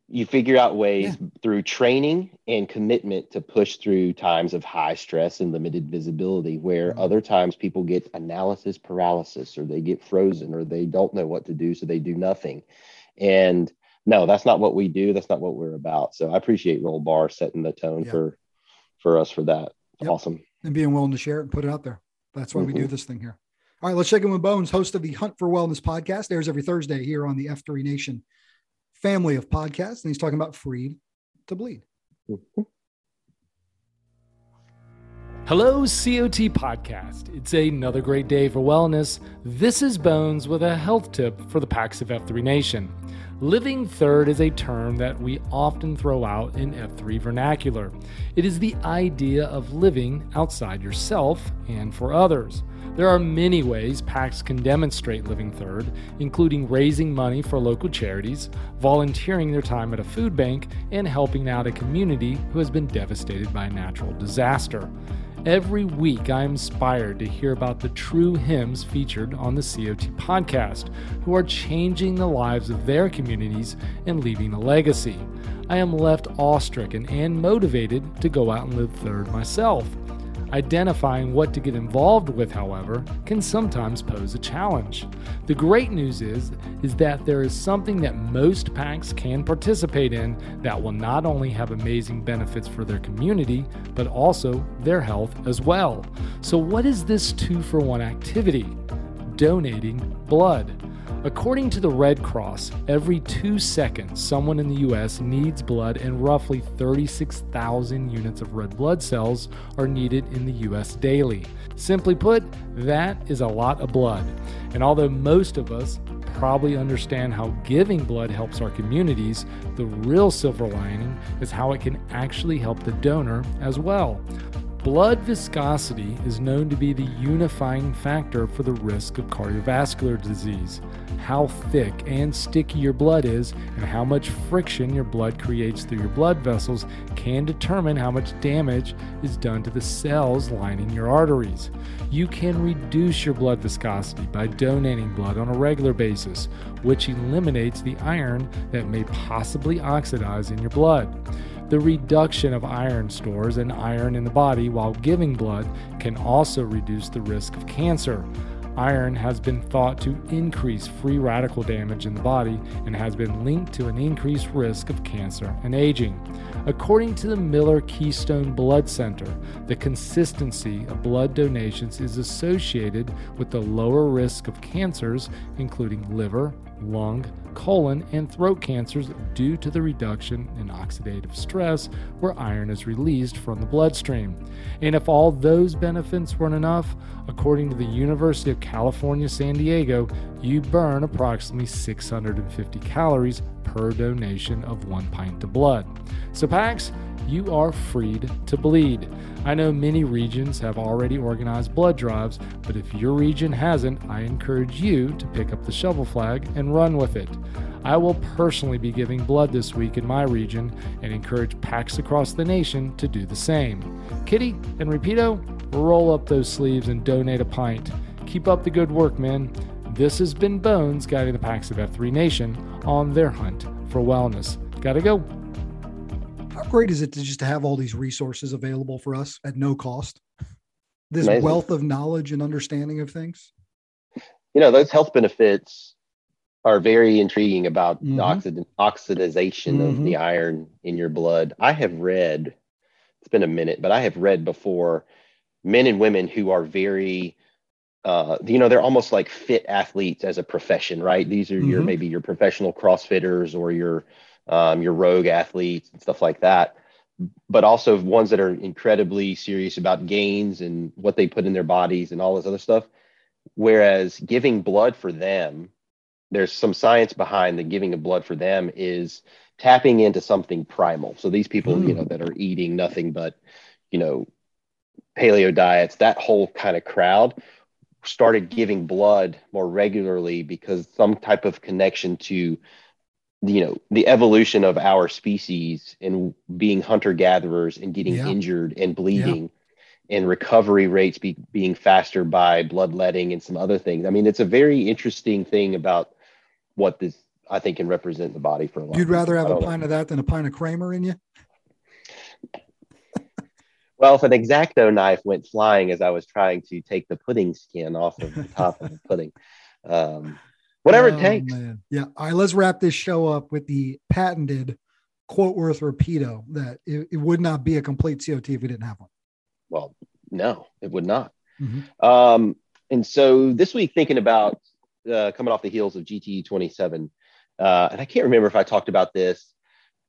you 0.10 0.26
figure 0.26 0.58
out 0.58 0.76
ways 0.76 1.18
yeah. 1.20 1.28
through 1.42 1.62
training 1.62 2.30
and 2.48 2.70
commitment 2.70 3.32
to 3.32 3.42
push 3.42 3.78
through 3.78 4.14
times 4.14 4.54
of 4.54 4.64
high 4.64 4.96
stress 4.96 5.40
and 5.40 5.52
limited 5.52 5.90
visibility 5.90 6.58
where 6.58 6.92
mm-hmm. 6.92 7.00
other 7.00 7.22
times 7.22 7.56
people 7.56 7.84
get 7.84 8.10
analysis 8.14 8.78
paralysis 8.78 9.58
or 9.58 9.66
they 9.66 9.82
get 9.82 10.04
frozen 10.04 10.54
or 10.54 10.64
they 10.64 10.86
don't 10.86 11.14
know 11.14 11.28
what 11.28 11.46
to 11.46 11.54
do 11.54 11.74
so 11.74 11.86
they 11.86 12.00
do 12.00 12.16
nothing 12.16 12.64
and 13.18 13.72
no 14.06 14.26
that's 14.26 14.46
not 14.46 14.60
what 14.60 14.76
we 14.76 14.88
do 14.88 15.14
that's 15.14 15.30
not 15.30 15.42
what 15.42 15.56
we're 15.56 15.76
about 15.76 16.16
so 16.16 16.32
i 16.32 16.38
appreciate 16.38 16.84
roll 16.84 17.00
bar 17.00 17.30
setting 17.30 17.64
the 17.64 17.72
tone 17.72 18.04
yeah. 18.04 18.12
for 18.12 18.38
for 19.00 19.18
us 19.18 19.30
for 19.30 19.44
that 19.44 19.72
yep. 20.00 20.10
awesome 20.10 20.42
and 20.64 20.74
being 20.74 20.94
willing 20.94 21.12
to 21.12 21.18
share 21.18 21.40
it 21.40 21.44
and 21.44 21.52
put 21.52 21.66
it 21.66 21.70
out 21.70 21.84
there 21.84 22.00
that's 22.34 22.54
why 22.54 22.60
mm-hmm. 22.60 22.68
we 22.68 22.74
do 22.74 22.82
mm-hmm. 22.84 22.92
this 22.92 23.04
thing 23.04 23.20
here 23.20 23.38
all 23.82 23.90
right 23.90 23.96
let's 23.96 24.10
check 24.10 24.24
in 24.24 24.32
with 24.32 24.42
bones 24.42 24.72
host 24.72 24.96
of 24.96 25.02
the 25.02 25.14
hunt 25.14 25.38
for 25.38 25.48
wellness 25.48 25.80
podcast 25.80 26.32
airs 26.32 26.50
every 26.50 26.64
thursday 26.64 27.04
here 27.04 27.26
on 27.28 27.38
the 27.38 27.48
f3 27.48 27.84
nation 27.84 28.24
family 29.02 29.36
of 29.36 29.50
podcasts, 29.50 30.04
and 30.04 30.10
he's 30.10 30.18
talking 30.18 30.40
about 30.40 30.56
Freed 30.56 30.96
to 31.48 31.56
Bleed. 31.56 31.84
Hello, 35.46 35.82
COT 35.82 36.52
Podcast. 36.52 37.34
It's 37.34 37.54
another 37.54 38.02
great 38.02 38.28
day 38.28 38.50
for 38.50 38.60
wellness. 38.60 39.20
This 39.46 39.82
is 39.82 39.98
Bones 39.98 40.48
with 40.48 40.62
a 40.62 40.76
health 40.76 41.14
tip 41.14 41.40
for 41.50 41.62
the 41.62 41.68
PAX 41.68 42.02
of 42.02 42.10
F3 42.10 42.44
Nation. 42.44 42.92
Living 43.40 43.88
third 43.88 44.28
is 44.28 44.42
a 44.42 44.50
term 44.50 44.98
that 44.98 45.18
we 45.22 45.40
often 45.52 45.96
throw 45.96 46.26
out 46.26 46.56
in 46.58 46.74
F3 46.74 47.22
vernacular. 47.22 47.94
It 48.36 48.44
is 48.44 48.60
the 48.60 48.76
idea 48.84 49.46
of 49.46 49.74
living 49.74 50.28
outside 50.36 50.82
yourself 50.82 51.52
and 51.70 51.94
for 51.96 52.14
others. 52.14 52.64
There 52.98 53.08
are 53.08 53.20
many 53.20 53.62
ways 53.62 54.02
PAX 54.02 54.42
can 54.42 54.58
demonstrate 54.64 55.26
living 55.26 55.52
third, 55.52 55.86
including 56.18 56.68
raising 56.68 57.14
money 57.14 57.44
for 57.44 57.60
local 57.60 57.90
charities, 57.90 58.50
volunteering 58.80 59.52
their 59.52 59.62
time 59.62 59.94
at 59.94 60.00
a 60.00 60.04
food 60.04 60.36
bank, 60.36 60.70
and 60.92 61.08
helping 61.08 61.48
out 61.48 61.68
a 61.68 61.72
community 61.72 62.40
who 62.52 62.58
has 62.58 62.72
been 62.72 62.88
devastated 62.88 63.54
by 63.54 63.66
a 63.66 63.70
natural 63.70 64.14
disaster. 64.14 64.90
Every 65.46 65.86
week, 65.86 66.32
I 66.32 66.42
am 66.42 66.52
inspired 66.52 67.20
to 67.20 67.28
hear 67.28 67.52
about 67.52 67.80
the 67.80 67.90
true 67.90 68.36
HIMs 68.36 68.84
featured 68.84 69.36
on 69.36 69.54
the 69.54 69.62
COT 69.62 70.10
podcast, 70.18 70.92
who 71.24 71.36
are 71.36 71.44
changing 71.44 72.16
the 72.16 72.28
lives 72.28 72.72
of 72.72 72.88
their 72.88 73.12
communities 73.12 73.78
and 74.08 74.24
leaving 74.24 74.54
a 74.54 74.60
legacy. 74.60 75.20
I 75.70 75.78
am 75.78 75.96
left 75.96 76.30
awestricken 76.40 77.12
and 77.12 77.40
motivated 77.40 78.20
to 78.22 78.28
go 78.30 78.50
out 78.50 78.68
and 78.68 78.74
live 78.74 78.92
third 78.94 79.32
myself. 79.32 79.88
Identifying 80.54 81.34
what 81.34 81.54
to 81.54 81.60
get 81.60 81.76
involved 81.76 82.30
with, 82.30 82.52
however, 82.52 83.04
can 83.26 83.42
sometimes 83.42 84.02
pose 84.02 84.34
a 84.34 84.40
challenge. 84.40 85.06
The 85.46 85.54
great 85.54 85.92
news 85.92 86.22
is, 86.22 86.52
is 86.84 86.96
that 86.96 87.26
there 87.26 87.42
is 87.42 87.54
something 87.54 88.00
that 88.02 88.16
most 88.16 88.74
PAX 88.74 89.12
can 89.12 89.44
participate 89.44 90.14
in 90.14 90.38
that 90.62 90.82
will 90.82 90.94
not 90.94 91.26
only 91.26 91.50
have 91.50 91.72
amazing 91.72 92.24
benefits 92.24 92.68
for 92.68 92.86
their 92.86 93.00
community, 93.00 93.66
but 93.94 94.08
also 94.08 94.66
their 94.82 95.02
health 95.02 95.36
as 95.46 95.60
well. 95.60 96.06
So, 96.42 96.58
what 96.58 96.86
is 96.86 97.04
this 97.04 97.34
two 97.34 97.62
for 97.62 97.80
one 97.80 98.02
activity? 98.02 98.66
Donating 99.36 99.98
blood. 100.28 100.87
According 101.24 101.72
to 101.72 101.80
the 101.80 101.90
Red 101.90 102.22
Cross, 102.22 102.72
every 102.88 103.20
two 103.22 103.58
seconds, 103.58 104.24
someone 104.24 104.60
in 104.60 104.70
the 104.70 104.88
US 104.88 105.20
needs 105.20 105.64
blood, 105.64 105.98
and 105.98 106.24
roughly 106.24 106.62
36,000 106.78 108.10
units 108.10 108.42
of 108.42 108.54
red 108.56 108.78
blood 108.78 109.02
cells 109.02 109.50
are 109.78 109.88
needed 109.88 110.32
in 110.32 110.46
the 110.46 110.70
US 110.70 110.96
daily. 110.96 111.44
Simply 111.76 112.14
put, 112.14 112.44
that 112.76 113.18
is 113.30 113.42
a 113.42 113.48
lot 113.48 113.82
of 113.82 113.92
blood. 113.92 114.26
And 114.74 114.84
although 114.84 115.10
most 115.10 115.58
of 115.58 115.72
us 115.72 116.00
probably 116.36 116.78
understand 116.78 117.34
how 117.34 117.48
giving 117.66 118.04
blood 118.04 118.30
helps 118.30 118.62
our 118.62 118.70
communities, 118.70 119.46
the 119.76 119.86
real 119.86 120.30
silver 120.30 120.68
lining 120.68 121.18
is 121.42 121.50
how 121.50 121.72
it 121.72 121.82
can 121.82 122.00
actually 122.12 122.60
help 122.60 122.84
the 122.84 122.92
donor 122.92 123.44
as 123.60 123.80
well. 123.80 124.22
Blood 124.84 125.20
viscosity 125.20 126.16
is 126.26 126.40
known 126.40 126.70
to 126.70 126.78
be 126.78 126.94
the 126.94 127.10
unifying 127.20 127.94
factor 127.96 128.48
for 128.48 128.64
the 128.64 128.72
risk 128.72 129.18
of 129.18 129.26
cardiovascular 129.28 130.22
disease. 130.22 130.80
How 131.18 131.48
thick 131.48 131.94
and 132.06 132.34
sticky 132.34 132.80
your 132.80 132.94
blood 132.94 133.26
is 133.26 133.52
and 133.76 133.86
how 133.86 134.06
much 134.06 134.30
friction 134.30 134.94
your 134.94 135.04
blood 135.04 135.42
creates 135.42 135.84
through 135.84 136.00
your 136.00 136.08
blood 136.10 136.38
vessels 136.40 136.86
can 137.16 137.44
determine 137.46 137.98
how 137.98 138.12
much 138.12 138.40
damage 138.40 138.96
is 139.24 139.36
done 139.38 139.62
to 139.64 139.70
the 139.70 139.82
cells 139.82 140.50
lining 140.52 140.90
your 140.92 141.10
arteries. 141.10 141.70
You 142.12 142.28
can 142.28 142.62
reduce 142.62 143.26
your 143.26 143.36
blood 143.36 143.60
viscosity 143.60 144.26
by 144.28 144.48
donating 144.48 145.14
blood 145.16 145.38
on 145.38 145.50
a 145.50 145.58
regular 145.58 145.94
basis, 145.94 146.48
which 146.84 147.10
eliminates 147.10 147.82
the 147.82 147.98
iron 147.98 148.50
that 148.72 148.88
may 148.88 149.04
possibly 149.04 149.80
oxidize 149.82 150.52
in 150.52 150.60
your 150.60 150.70
blood. 150.70 151.14
The 151.70 151.80
reduction 151.80 152.54
of 152.54 152.64
iron 152.64 153.10
stores 153.10 153.58
and 153.58 153.74
iron 153.74 154.16
in 154.16 154.24
the 154.24 154.30
body 154.30 154.70
while 154.70 154.94
giving 154.94 155.34
blood 155.34 155.68
can 156.00 156.16
also 156.16 156.64
reduce 156.64 157.10
the 157.10 157.20
risk 157.20 157.58
of 157.58 157.68
cancer. 157.68 158.24
Iron 158.78 159.16
has 159.16 159.40
been 159.40 159.60
thought 159.60 160.00
to 160.02 160.16
increase 160.30 160.86
free 160.86 161.18
radical 161.18 161.64
damage 161.64 162.06
in 162.06 162.14
the 162.14 162.22
body 162.22 162.60
and 162.86 162.96
has 162.96 163.16
been 163.16 163.44
linked 163.44 163.74
to 163.74 163.88
an 163.88 163.98
increased 163.98 164.50
risk 164.54 164.92
of 164.92 165.04
cancer 165.04 165.56
and 165.64 165.74
aging. 165.74 166.16
According 166.68 167.16
to 167.16 167.28
the 167.28 167.36
Miller 167.36 167.82
Keystone 167.82 168.54
Blood 168.54 168.88
Center, 168.88 169.36
the 169.66 169.76
consistency 169.76 170.86
of 170.90 171.02
blood 171.02 171.34
donations 171.34 172.00
is 172.00 172.20
associated 172.20 173.12
with 173.38 173.50
the 173.50 173.62
lower 173.62 174.06
risk 174.10 174.48
of 174.48 174.62
cancers, 174.62 175.32
including 175.58 176.16
liver, 176.16 176.54
lung, 176.82 177.26
colon, 177.54 178.06
and 178.12 178.32
throat 178.32 178.62
cancers 178.62 179.10
due 179.34 179.58
to 179.58 179.72
the 179.72 179.82
reduction 179.82 180.48
in 180.60 180.70
oxidative 180.70 181.36
stress 181.36 181.90
where 182.20 182.40
iron 182.40 182.70
is 182.70 182.88
released 182.88 183.38
from 183.38 183.60
the 183.60 183.66
bloodstream. 183.66 184.36
And 184.82 184.96
if 184.96 185.10
all 185.10 185.32
those 185.32 185.76
benefits 185.76 186.38
weren't 186.38 186.54
enough, 186.54 186.96
according 187.28 187.70
to 187.70 187.76
the 187.76 187.86
University 187.86 188.52
of 188.52 188.60
California, 188.60 189.28
San 189.28 189.56
Diego, 189.56 190.08
you 190.42 190.62
burn 190.62 191.04
approximately 191.04 191.66
650 191.66 192.80
calories 192.80 193.42
per 193.68 193.92
donation 193.92 194.64
of 194.64 194.86
one 194.86 195.08
pint 195.08 195.44
of 195.44 195.54
blood. 195.54 195.86
So, 196.34 196.48
PAX, 196.48 196.92
you 197.28 197.54
are 197.54 197.72
freed 197.72 198.30
to 198.48 198.58
bleed. 198.58 199.10
I 199.46 199.54
know 199.54 199.72
many 199.72 200.04
regions 200.04 200.60
have 200.60 200.78
already 200.78 201.18
organized 201.18 201.76
blood 201.76 201.98
drives, 201.98 202.40
but 202.64 202.76
if 202.76 202.94
your 202.94 203.14
region 203.14 203.52
hasn't, 203.52 204.02
I 204.10 204.22
encourage 204.22 204.82
you 204.82 205.10
to 205.10 205.28
pick 205.28 205.54
up 205.54 205.66
the 205.66 205.72
shovel 205.72 206.06
flag 206.06 206.48
and 206.56 206.74
run 206.74 206.98
with 206.98 207.16
it. 207.16 207.30
I 207.84 207.96
will 207.98 208.16
personally 208.36 208.78
be 208.78 208.92
giving 208.92 209.24
blood 209.24 209.52
this 209.52 209.74
week 209.74 209.98
in 209.98 210.06
my 210.06 210.24
region 210.24 210.74
and 211.02 211.14
encourage 211.14 211.60
PAX 211.62 212.00
across 212.00 212.34
the 212.34 212.44
nation 212.44 212.96
to 212.98 213.08
do 213.08 213.26
the 213.26 213.36
same. 213.36 214.04
Kitty 214.26 214.52
and 214.80 214.90
Rapido, 214.90 215.42
roll 215.74 216.14
up 216.14 216.28
those 216.28 216.52
sleeves 216.52 216.88
and 216.88 217.04
donate 217.04 217.42
a 217.42 217.46
pint. 217.46 217.92
Keep 218.26 218.48
up 218.48 218.64
the 218.64 218.70
good 218.70 218.92
work, 218.92 219.20
men. 219.20 219.52
This 219.94 220.20
has 220.20 220.34
been 220.34 220.60
Bones 220.60 221.06
guiding 221.06 221.34
the 221.34 221.40
PAX 221.40 221.72
of 221.72 221.78
F3 221.78 222.12
Nation 222.12 222.56
on 222.88 223.14
their 223.14 223.30
hunt 223.30 223.64
for 223.90 224.00
wellness. 224.00 224.58
Gotta 224.82 225.02
go. 225.02 225.18
How 226.54 226.64
great 226.64 226.90
is 226.90 227.02
it 227.02 227.12
to 227.14 227.22
just 227.22 227.42
have 227.42 227.66
all 227.66 227.76
these 227.76 227.94
resources 227.94 228.54
available 228.54 228.98
for 228.98 229.14
us 229.14 229.40
at 229.46 229.56
no 229.56 229.76
cost? 229.76 230.22
This 231.12 231.28
Amazing. 231.28 231.44
wealth 231.44 231.70
of 231.70 231.84
knowledge 231.84 232.32
and 232.32 232.42
understanding 232.42 233.02
of 233.02 233.12
things. 233.12 233.54
You 234.54 234.62
know, 234.62 234.72
those 234.72 234.90
health 234.90 235.14
benefits 235.14 235.96
are 236.66 236.80
very 236.80 237.20
intriguing 237.20 237.68
about 237.68 238.04
mm-hmm. 238.04 238.18
the 238.18 238.24
oxid- 238.24 238.66
oxidization 238.80 239.74
mm-hmm. 239.74 239.82
of 239.82 240.04
the 240.04 240.16
iron 240.16 240.68
in 240.84 240.98
your 240.98 241.10
blood. 241.10 241.54
I 241.60 241.74
have 241.74 241.94
read, 241.94 242.56
it's 243.22 243.30
been 243.30 243.44
a 243.44 243.48
minute, 243.48 243.82
but 243.82 243.92
I 243.92 244.02
have 244.02 244.18
read 244.18 244.44
before 244.44 245.06
men 245.64 245.88
and 245.88 246.00
women 246.00 246.28
who 246.28 246.50
are 246.50 246.64
very 246.64 247.38
uh, 248.08 248.38
you 248.46 248.58
know, 248.58 248.70
they're 248.70 248.80
almost 248.80 249.12
like 249.12 249.28
fit 249.28 249.66
athletes 249.68 250.24
as 250.24 250.38
a 250.38 250.44
profession, 250.44 251.04
right? 251.04 251.28
These 251.28 251.52
are 251.52 251.60
mm-hmm. 251.60 251.70
your 251.70 251.82
maybe 251.82 252.08
your 252.08 252.22
professional 252.22 252.72
CrossFitters 252.72 253.54
or 253.54 253.70
your 253.70 254.06
um, 254.48 254.82
your 254.82 254.94
rogue 254.94 255.26
athletes 255.26 255.90
and 255.92 256.02
stuff 256.02 256.22
like 256.22 256.40
that, 256.40 256.78
but 257.50 257.66
also 257.66 258.00
ones 258.00 258.30
that 258.30 258.40
are 258.40 258.54
incredibly 258.54 259.36
serious 259.36 259.78
about 259.78 260.06
gains 260.06 260.62
and 260.62 260.94
what 260.96 261.18
they 261.18 261.28
put 261.28 261.46
in 261.46 261.52
their 261.52 261.64
bodies 261.64 262.14
and 262.14 262.22
all 262.22 262.38
this 262.38 262.46
other 262.46 262.58
stuff. 262.58 262.86
Whereas 263.56 264.18
giving 264.22 264.62
blood 264.62 264.96
for 264.96 265.12
them, 265.12 265.70
there's 266.32 266.54
some 266.54 266.74
science 266.74 267.12
behind 267.12 267.60
the 267.60 267.64
giving 267.64 267.94
of 267.94 268.04
blood 268.04 268.24
for 268.24 268.38
them 268.38 268.72
is 268.74 269.22
tapping 269.58 270.00
into 270.00 270.22
something 270.22 270.64
primal. 270.64 271.16
So 271.18 271.30
these 271.30 271.50
people, 271.50 271.76
mm. 271.76 271.90
you 271.90 271.94
know, 271.94 272.06
that 272.06 272.22
are 272.22 272.34
eating 272.38 272.78
nothing 272.78 273.12
but, 273.12 273.38
you 273.92 274.00
know, 274.00 274.28
paleo 275.18 275.54
diets, 275.54 275.96
that 275.96 276.18
whole 276.18 276.48
kind 276.48 276.78
of 276.78 276.86
crowd 276.86 277.34
started 278.08 278.50
giving 278.50 278.88
blood 278.88 279.38
more 279.52 279.68
regularly 279.68 280.44
because 280.44 280.88
some 280.96 281.16
type 281.16 281.46
of 281.46 281.62
connection 281.62 282.18
to 282.18 282.58
you 283.44 283.62
know 283.66 283.78
the 283.92 284.08
evolution 284.08 284.64
of 284.64 284.78
our 284.78 285.08
species 285.08 285.96
and 286.02 286.34
being 286.56 286.82
hunter 286.82 287.14
gatherers 287.14 287.78
and 287.78 287.94
getting 287.94 288.16
Yeah. 288.16 288.28
injured 288.28 288.74
and 288.78 288.96
bleeding 288.96 289.52
and 290.10 290.28
recovery 290.28 290.88
rates 290.88 291.18
be, 291.18 291.36
being 291.52 291.76
faster 291.76 292.24
by 292.24 292.64
bloodletting 292.64 293.34
and 293.34 293.44
some 293.44 293.56
other 293.58 293.78
things 293.78 294.06
i 294.06 294.10
mean 294.10 294.26
it's 294.26 294.40
a 294.40 294.46
very 294.46 294.90
interesting 294.90 295.46
thing 295.46 295.76
about 295.76 296.16
what 296.76 296.98
this 297.00 297.16
i 297.50 297.60
think 297.60 297.78
can 297.78 297.88
represent 297.88 298.34
the 298.34 298.40
body 298.40 298.66
for 298.66 298.80
a 298.80 298.86
lot 298.86 298.98
You'd 298.98 299.10
rather 299.10 299.38
have 299.38 299.46
a 299.46 299.50
don't 299.50 299.62
know. 299.62 299.68
pint 299.68 299.84
of 299.84 299.90
that 299.90 300.08
than 300.08 300.18
a 300.20 300.24
pint 300.24 300.48
of 300.48 300.54
Kramer 300.54 300.94
in 300.94 301.04
you? 301.04 301.14
Well 303.98 304.16
if 304.16 304.24
an 304.24 304.32
exacto 304.32 304.94
knife 304.94 305.22
went 305.26 305.46
flying 305.48 305.92
as 305.92 306.02
i 306.02 306.10
was 306.10 306.26
trying 306.26 306.62
to 306.62 306.82
take 306.82 307.08
the 307.08 307.18
pudding 307.18 307.54
skin 307.54 307.96
off 307.96 308.22
of 308.22 308.34
the 308.34 308.44
top 308.56 308.82
of 308.82 308.90
the 308.92 309.00
pudding 309.08 309.32
um, 309.86 310.38
whatever 310.84 311.10
Oh, 311.10 311.18
it 311.18 311.20
takes 311.22 311.54
man. 311.54 311.82
Yeah. 311.90 312.06
All 312.16 312.26
right. 312.26 312.34
Let's 312.34 312.54
wrap 312.54 312.80
this 312.80 312.94
show 312.94 313.28
up 313.28 313.52
with 313.52 313.68
the 313.68 314.00
patented 314.10 314.78
quote 315.28 315.56
worth 315.56 315.80
rapido 315.82 316.44
that 316.52 316.80
it, 316.86 317.08
it 317.12 317.18
would 317.18 317.40
not 317.42 317.64
be 317.64 317.78
a 317.78 317.82
complete 317.82 318.24
COT 318.26 318.50
if 318.50 318.62
we 318.62 318.68
didn't 318.68 318.84
have 318.84 319.00
one. 319.00 319.10
well 319.70 319.96
no 320.32 320.68
it 320.82 320.92
would 320.92 321.06
not 321.06 321.32
Mhm. 321.62 321.84
Um, 322.04 322.56
and 322.92 323.06
so 323.06 323.52
this 323.52 323.74
week, 323.74 323.94
thinking 323.96 324.18
about 324.20 324.60
uh, 325.12 325.32
coming 325.36 325.52
off 325.52 325.62
the 325.64 325.70
heels 325.70 325.96
of 325.96 326.06
GTE 326.06 326.46
27, 326.46 327.10
uh, 327.60 327.90
and 327.92 328.00
I 328.00 328.06
can't 328.06 328.26
remember 328.26 328.48
if 328.48 328.56
I 328.56 328.64
talked 328.64 328.90
about 328.90 329.12
this 329.14 329.54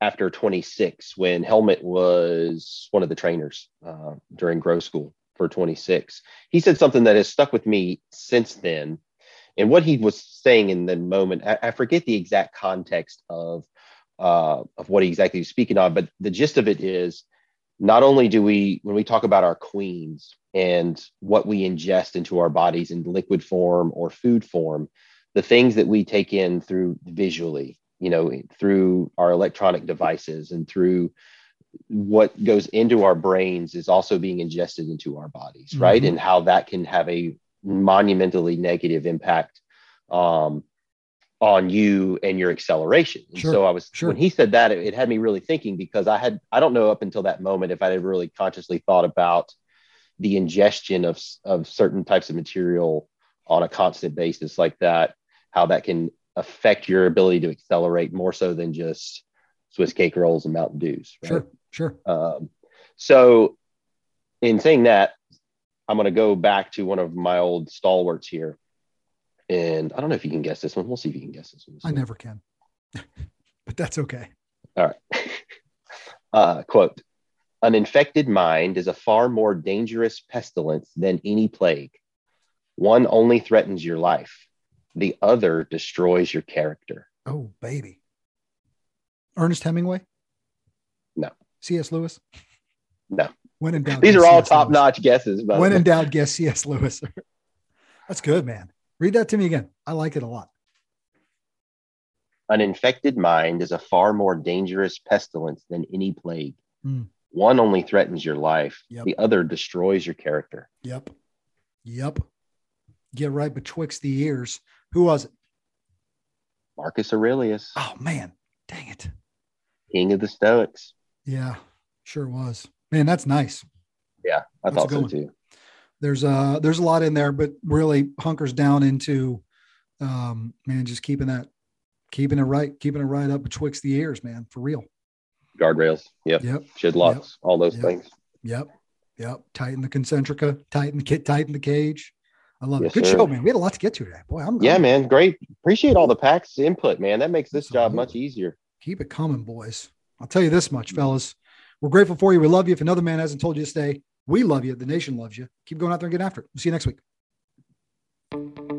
after 0.01 0.29
26 0.29 1.17
when 1.17 1.43
Helmet 1.43 1.83
was 1.83 2.87
one 2.91 3.03
of 3.03 3.09
the 3.09 3.15
trainers 3.15 3.69
uh, 3.85 4.15
during 4.33 4.59
Grow 4.59 4.79
School 4.79 5.13
for 5.35 5.47
26. 5.47 6.21
He 6.49 6.59
said 6.59 6.77
something 6.77 7.03
that 7.05 7.15
has 7.15 7.27
stuck 7.27 7.51
with 7.51 7.65
me 7.65 8.01
since 8.11 8.55
then. 8.55 8.99
And 9.57 9.69
what 9.69 9.83
he 9.83 9.97
was 9.97 10.23
saying 10.23 10.69
in 10.69 10.85
the 10.85 10.95
moment, 10.95 11.43
I, 11.45 11.57
I 11.63 11.71
forget 11.71 12.05
the 12.05 12.15
exact 12.15 12.55
context 12.55 13.23
of 13.29 13.65
uh, 14.17 14.63
of 14.77 14.89
what 14.89 15.01
he 15.01 15.09
exactly 15.09 15.39
was 15.39 15.47
speaking 15.47 15.77
on, 15.77 15.93
but 15.93 16.09
the 16.19 16.29
gist 16.29 16.57
of 16.57 16.67
it 16.67 16.81
is 16.81 17.23
not 17.79 18.03
only 18.03 18.27
do 18.27 18.43
we 18.43 18.81
when 18.83 18.95
we 18.95 19.03
talk 19.03 19.23
about 19.23 19.43
our 19.43 19.55
queens 19.55 20.35
and 20.53 21.01
what 21.19 21.45
we 21.45 21.61
ingest 21.61 22.15
into 22.15 22.39
our 22.39 22.49
bodies 22.49 22.91
in 22.91 23.03
liquid 23.03 23.43
form 23.43 23.91
or 23.93 24.09
food 24.09 24.43
form 24.43 24.89
the 25.35 25.41
things 25.41 25.75
that 25.75 25.87
we 25.87 26.03
take 26.03 26.33
in 26.33 26.59
through 26.59 26.99
visually 27.05 27.79
you 27.99 28.09
know 28.09 28.31
through 28.59 29.11
our 29.17 29.31
electronic 29.31 29.85
devices 29.85 30.51
and 30.51 30.67
through 30.67 31.11
what 31.87 32.41
goes 32.43 32.67
into 32.67 33.03
our 33.03 33.15
brains 33.15 33.75
is 33.75 33.87
also 33.89 34.17
being 34.17 34.39
ingested 34.39 34.89
into 34.89 35.17
our 35.17 35.27
bodies 35.27 35.75
right 35.77 36.01
Mhm. 36.01 36.09
and 36.09 36.19
how 36.19 36.41
that 36.41 36.67
can 36.67 36.85
have 36.85 37.07
a 37.09 37.35
monumentally 37.63 38.55
negative 38.55 39.05
impact 39.05 39.59
um, 40.09 40.63
on 41.41 41.69
you 41.69 42.19
and 42.21 42.37
your 42.39 42.51
acceleration. 42.51 43.21
And 43.29 43.39
Sure, 43.39 43.53
so 43.53 43.65
I 43.65 43.71
was 43.71 43.89
sure. 43.93 44.07
when 44.07 44.17
he 44.17 44.29
said 44.29 44.51
that, 44.53 44.71
it, 44.71 44.79
it 44.79 44.93
had 44.93 45.07
me 45.07 45.19
really 45.19 45.39
thinking 45.39 45.77
because 45.77 46.07
I 46.07 46.17
had 46.17 46.39
I 46.51 46.59
don't 46.59 46.73
know 46.73 46.89
up 46.91 47.01
until 47.01 47.23
that 47.23 47.41
moment 47.41 47.71
if 47.71 47.81
I 47.81 47.89
had 47.89 48.03
really 48.03 48.27
consciously 48.29 48.79
thought 48.85 49.05
about 49.05 49.53
the 50.19 50.35
ingestion 50.35 51.05
of 51.05 51.21
of 51.45 51.67
certain 51.67 52.03
types 52.03 52.29
of 52.29 52.35
material 52.35 53.09
on 53.47 53.63
a 53.63 53.69
constant 53.69 54.15
basis 54.15 54.57
like 54.57 54.77
that, 54.79 55.15
how 55.51 55.67
that 55.67 55.83
can 55.83 56.11
affect 56.39 56.89
your 56.89 57.05
ability 57.05 57.41
to 57.41 57.49
accelerate 57.49 58.13
more 58.13 58.33
so 58.33 58.53
than 58.53 58.73
just 58.73 59.23
Swiss 59.71 59.93
cake 59.93 60.15
rolls 60.15 60.45
and 60.45 60.53
Mountain 60.53 60.79
Dews. 60.79 61.17
Right? 61.21 61.29
Sure. 61.29 61.47
Sure. 61.71 61.95
Um, 62.05 62.49
so, 62.95 63.57
in 64.41 64.59
saying 64.59 64.83
that, 64.83 65.11
I'm 65.87 65.97
going 65.97 66.05
to 66.05 66.11
go 66.11 66.35
back 66.35 66.71
to 66.73 66.85
one 66.85 66.99
of 66.99 67.15
my 67.15 67.39
old 67.39 67.69
stalwarts 67.69 68.27
here. 68.27 68.57
And 69.49 69.91
I 69.93 69.99
don't 69.99 70.09
know 70.09 70.15
if 70.15 70.25
you 70.25 70.31
can 70.31 70.41
guess 70.43 70.61
this 70.61 70.75
one. 70.75 70.87
We'll 70.87 70.97
see 70.97 71.09
if 71.09 71.15
you 71.15 71.21
can 71.21 71.31
guess 71.31 71.51
this 71.51 71.65
one. 71.67 71.79
I 71.83 71.91
never 71.95 72.13
can, 72.13 72.41
but 73.65 73.75
that's 73.75 73.97
okay. 73.97 74.29
All 74.75 74.85
right. 74.85 75.21
uh, 76.33 76.63
quote 76.63 77.01
An 77.63 77.73
infected 77.73 78.27
mind 78.27 78.77
is 78.77 78.87
a 78.87 78.93
far 78.93 79.29
more 79.29 79.55
dangerous 79.55 80.19
pestilence 80.19 80.89
than 80.95 81.21
any 81.25 81.47
plague. 81.47 81.91
One 82.75 83.07
only 83.09 83.39
threatens 83.39 83.83
your 83.83 83.97
life, 83.97 84.47
the 84.95 85.15
other 85.21 85.63
destroys 85.69 86.33
your 86.33 86.43
character. 86.43 87.07
Oh, 87.25 87.51
baby. 87.61 88.01
Ernest 89.37 89.63
Hemingway? 89.63 90.01
No. 91.15 91.29
C.S. 91.61 91.91
Lewis? 91.91 92.19
No. 93.09 93.29
When 93.59 93.75
in 93.75 93.83
doubt, 93.83 94.01
These 94.01 94.15
are 94.15 94.25
all 94.25 94.41
top 94.41 94.69
notch 94.69 95.01
guesses. 95.01 95.45
The 95.45 95.57
When 95.57 95.73
in 95.73 95.83
doubt, 95.83 96.11
guess 96.11 96.31
C.S. 96.31 96.65
Lewis. 96.65 97.01
That's 98.07 98.21
good, 98.21 98.45
man. 98.45 98.71
Read 98.99 99.13
that 99.13 99.29
to 99.29 99.37
me 99.37 99.45
again. 99.45 99.69
I 99.85 99.91
like 99.93 100.15
it 100.15 100.23
a 100.23 100.27
lot. 100.27 100.49
An 102.49 102.61
infected 102.61 103.17
mind 103.17 103.61
is 103.61 103.71
a 103.71 103.77
far 103.77 104.11
more 104.13 104.35
dangerous 104.35 104.97
pestilence 104.97 105.63
than 105.69 105.85
any 105.93 106.13
plague. 106.13 106.55
Hmm. 106.83 107.03
One 107.31 107.59
only 107.59 107.83
threatens 107.83 108.25
your 108.25 108.35
life, 108.37 108.83
Yep. 108.89 109.05
the 109.05 109.17
other 109.19 109.43
destroys 109.43 110.05
your 110.05 110.15
character. 110.15 110.67
Yep. 110.81 111.11
Yep. 111.83 112.19
Get 113.13 113.31
right 113.31 113.53
betwixt 113.53 114.01
the 114.01 114.23
ears. 114.23 114.59
Who 114.93 115.03
was 115.03 115.25
it? 115.25 115.31
Marcus 116.77 117.11
Aurelius, 117.13 117.71
Oh, 117.75 117.93
man. 117.99 118.31
Dang 118.67 118.87
it. 118.87 119.09
king 119.91 120.13
of 120.13 120.19
the 120.19 120.27
Stoics. 120.27 120.93
Yeah, 121.25 121.55
sure 122.03 122.27
was. 122.27 122.67
Man, 122.91 123.05
that's 123.05 123.25
nice. 123.25 123.65
Yeah, 124.23 124.41
I 124.63 124.69
That's 124.69 124.75
thought 124.75 124.89
so 124.91 125.01
one. 125.01 125.09
too. 125.09 125.31
There's 126.01 126.23
uh 126.23 126.59
there's 126.61 126.79
a 126.79 126.83
lot 126.83 127.03
in 127.03 127.13
there, 127.13 127.31
but 127.31 127.51
really 127.63 128.09
hunkers 128.19 128.53
down 128.53 128.83
into 128.83 129.43
um 129.99 130.53
man, 130.65 130.85
just 130.85 131.01
keeping 131.01 131.27
that 131.27 131.47
keeping 132.11 132.39
it 132.39 132.43
right, 132.43 132.79
keeping 132.79 133.01
it 133.01 133.05
right 133.05 133.29
up 133.29 133.43
betwixt 133.43 133.83
the 133.83 133.93
ears, 133.95 134.23
man, 134.23 134.45
for 134.49 134.61
real. 134.61 134.83
Guardrails. 135.59 136.03
Yep. 136.25 136.43
Yep. 136.43 136.63
Shield 136.77 136.95
locks. 136.95 137.37
All 137.41 137.57
those 137.57 137.75
Yep. 137.75 137.83
things. 137.83 138.09
Yep. 138.43 138.67
Yep. 139.17 139.41
Tighten 139.53 139.81
the 139.81 139.89
concentrica, 139.89 140.63
tighten 140.71 140.99
the 140.99 141.03
kit, 141.03 141.25
tighten 141.25 141.51
the 141.53 141.59
cage. 141.59 142.13
I 142.61 142.65
love 142.65 142.81
Yes, 142.83 142.91
it. 142.91 142.93
Good 142.95 143.05
sir. 143.05 143.17
show, 143.17 143.27
man. 143.27 143.41
We 143.43 143.49
had 143.49 143.55
a 143.55 143.59
lot 143.59 143.73
to 143.73 143.79
get 143.79 143.93
to 143.95 144.05
today. 144.05 144.19
Boy, 144.27 144.41
I'm 144.41 144.61
Yeah, 144.61 144.73
I'm- 144.73 144.81
man. 144.81 145.07
Great. 145.07 145.37
Appreciate 145.63 145.95
all 145.95 146.07
the 146.07 146.15
PAX 146.15 146.59
input, 146.59 146.99
man. 146.99 147.19
That 147.19 147.31
makes 147.31 147.51
this 147.51 147.69
job 147.69 147.93
much 147.93 148.15
easier. 148.15 148.57
Keep 148.81 149.01
it 149.01 149.09
coming, 149.09 149.43
boys. 149.43 149.89
I'll 150.19 150.27
tell 150.27 150.41
you 150.41 150.49
this 150.49 150.71
much, 150.71 150.91
fellas. 150.91 151.35
We're 151.81 151.89
grateful 151.89 152.17
for 152.17 152.33
you. 152.33 152.39
We 152.41 152.47
love 152.47 152.67
you. 152.67 152.73
If 152.73 152.81
another 152.81 153.01
man 153.01 153.19
hasn't 153.19 153.39
told 153.39 153.55
you 153.55 153.63
to 153.63 153.69
stay, 153.69 154.01
we 154.27 154.43
love 154.43 154.65
you. 154.65 154.75
The 154.75 154.85
nation 154.85 155.15
loves 155.15 155.37
you. 155.37 155.47
Keep 155.65 155.77
going 155.77 155.93
out 155.93 156.01
there 156.01 156.07
and 156.07 156.11
getting 156.11 156.25
after 156.25 156.41
it. 156.41 156.47
We'll 156.53 156.61
see 156.61 156.69
you 156.69 156.73
next 156.73 156.87
week. 156.87 158.78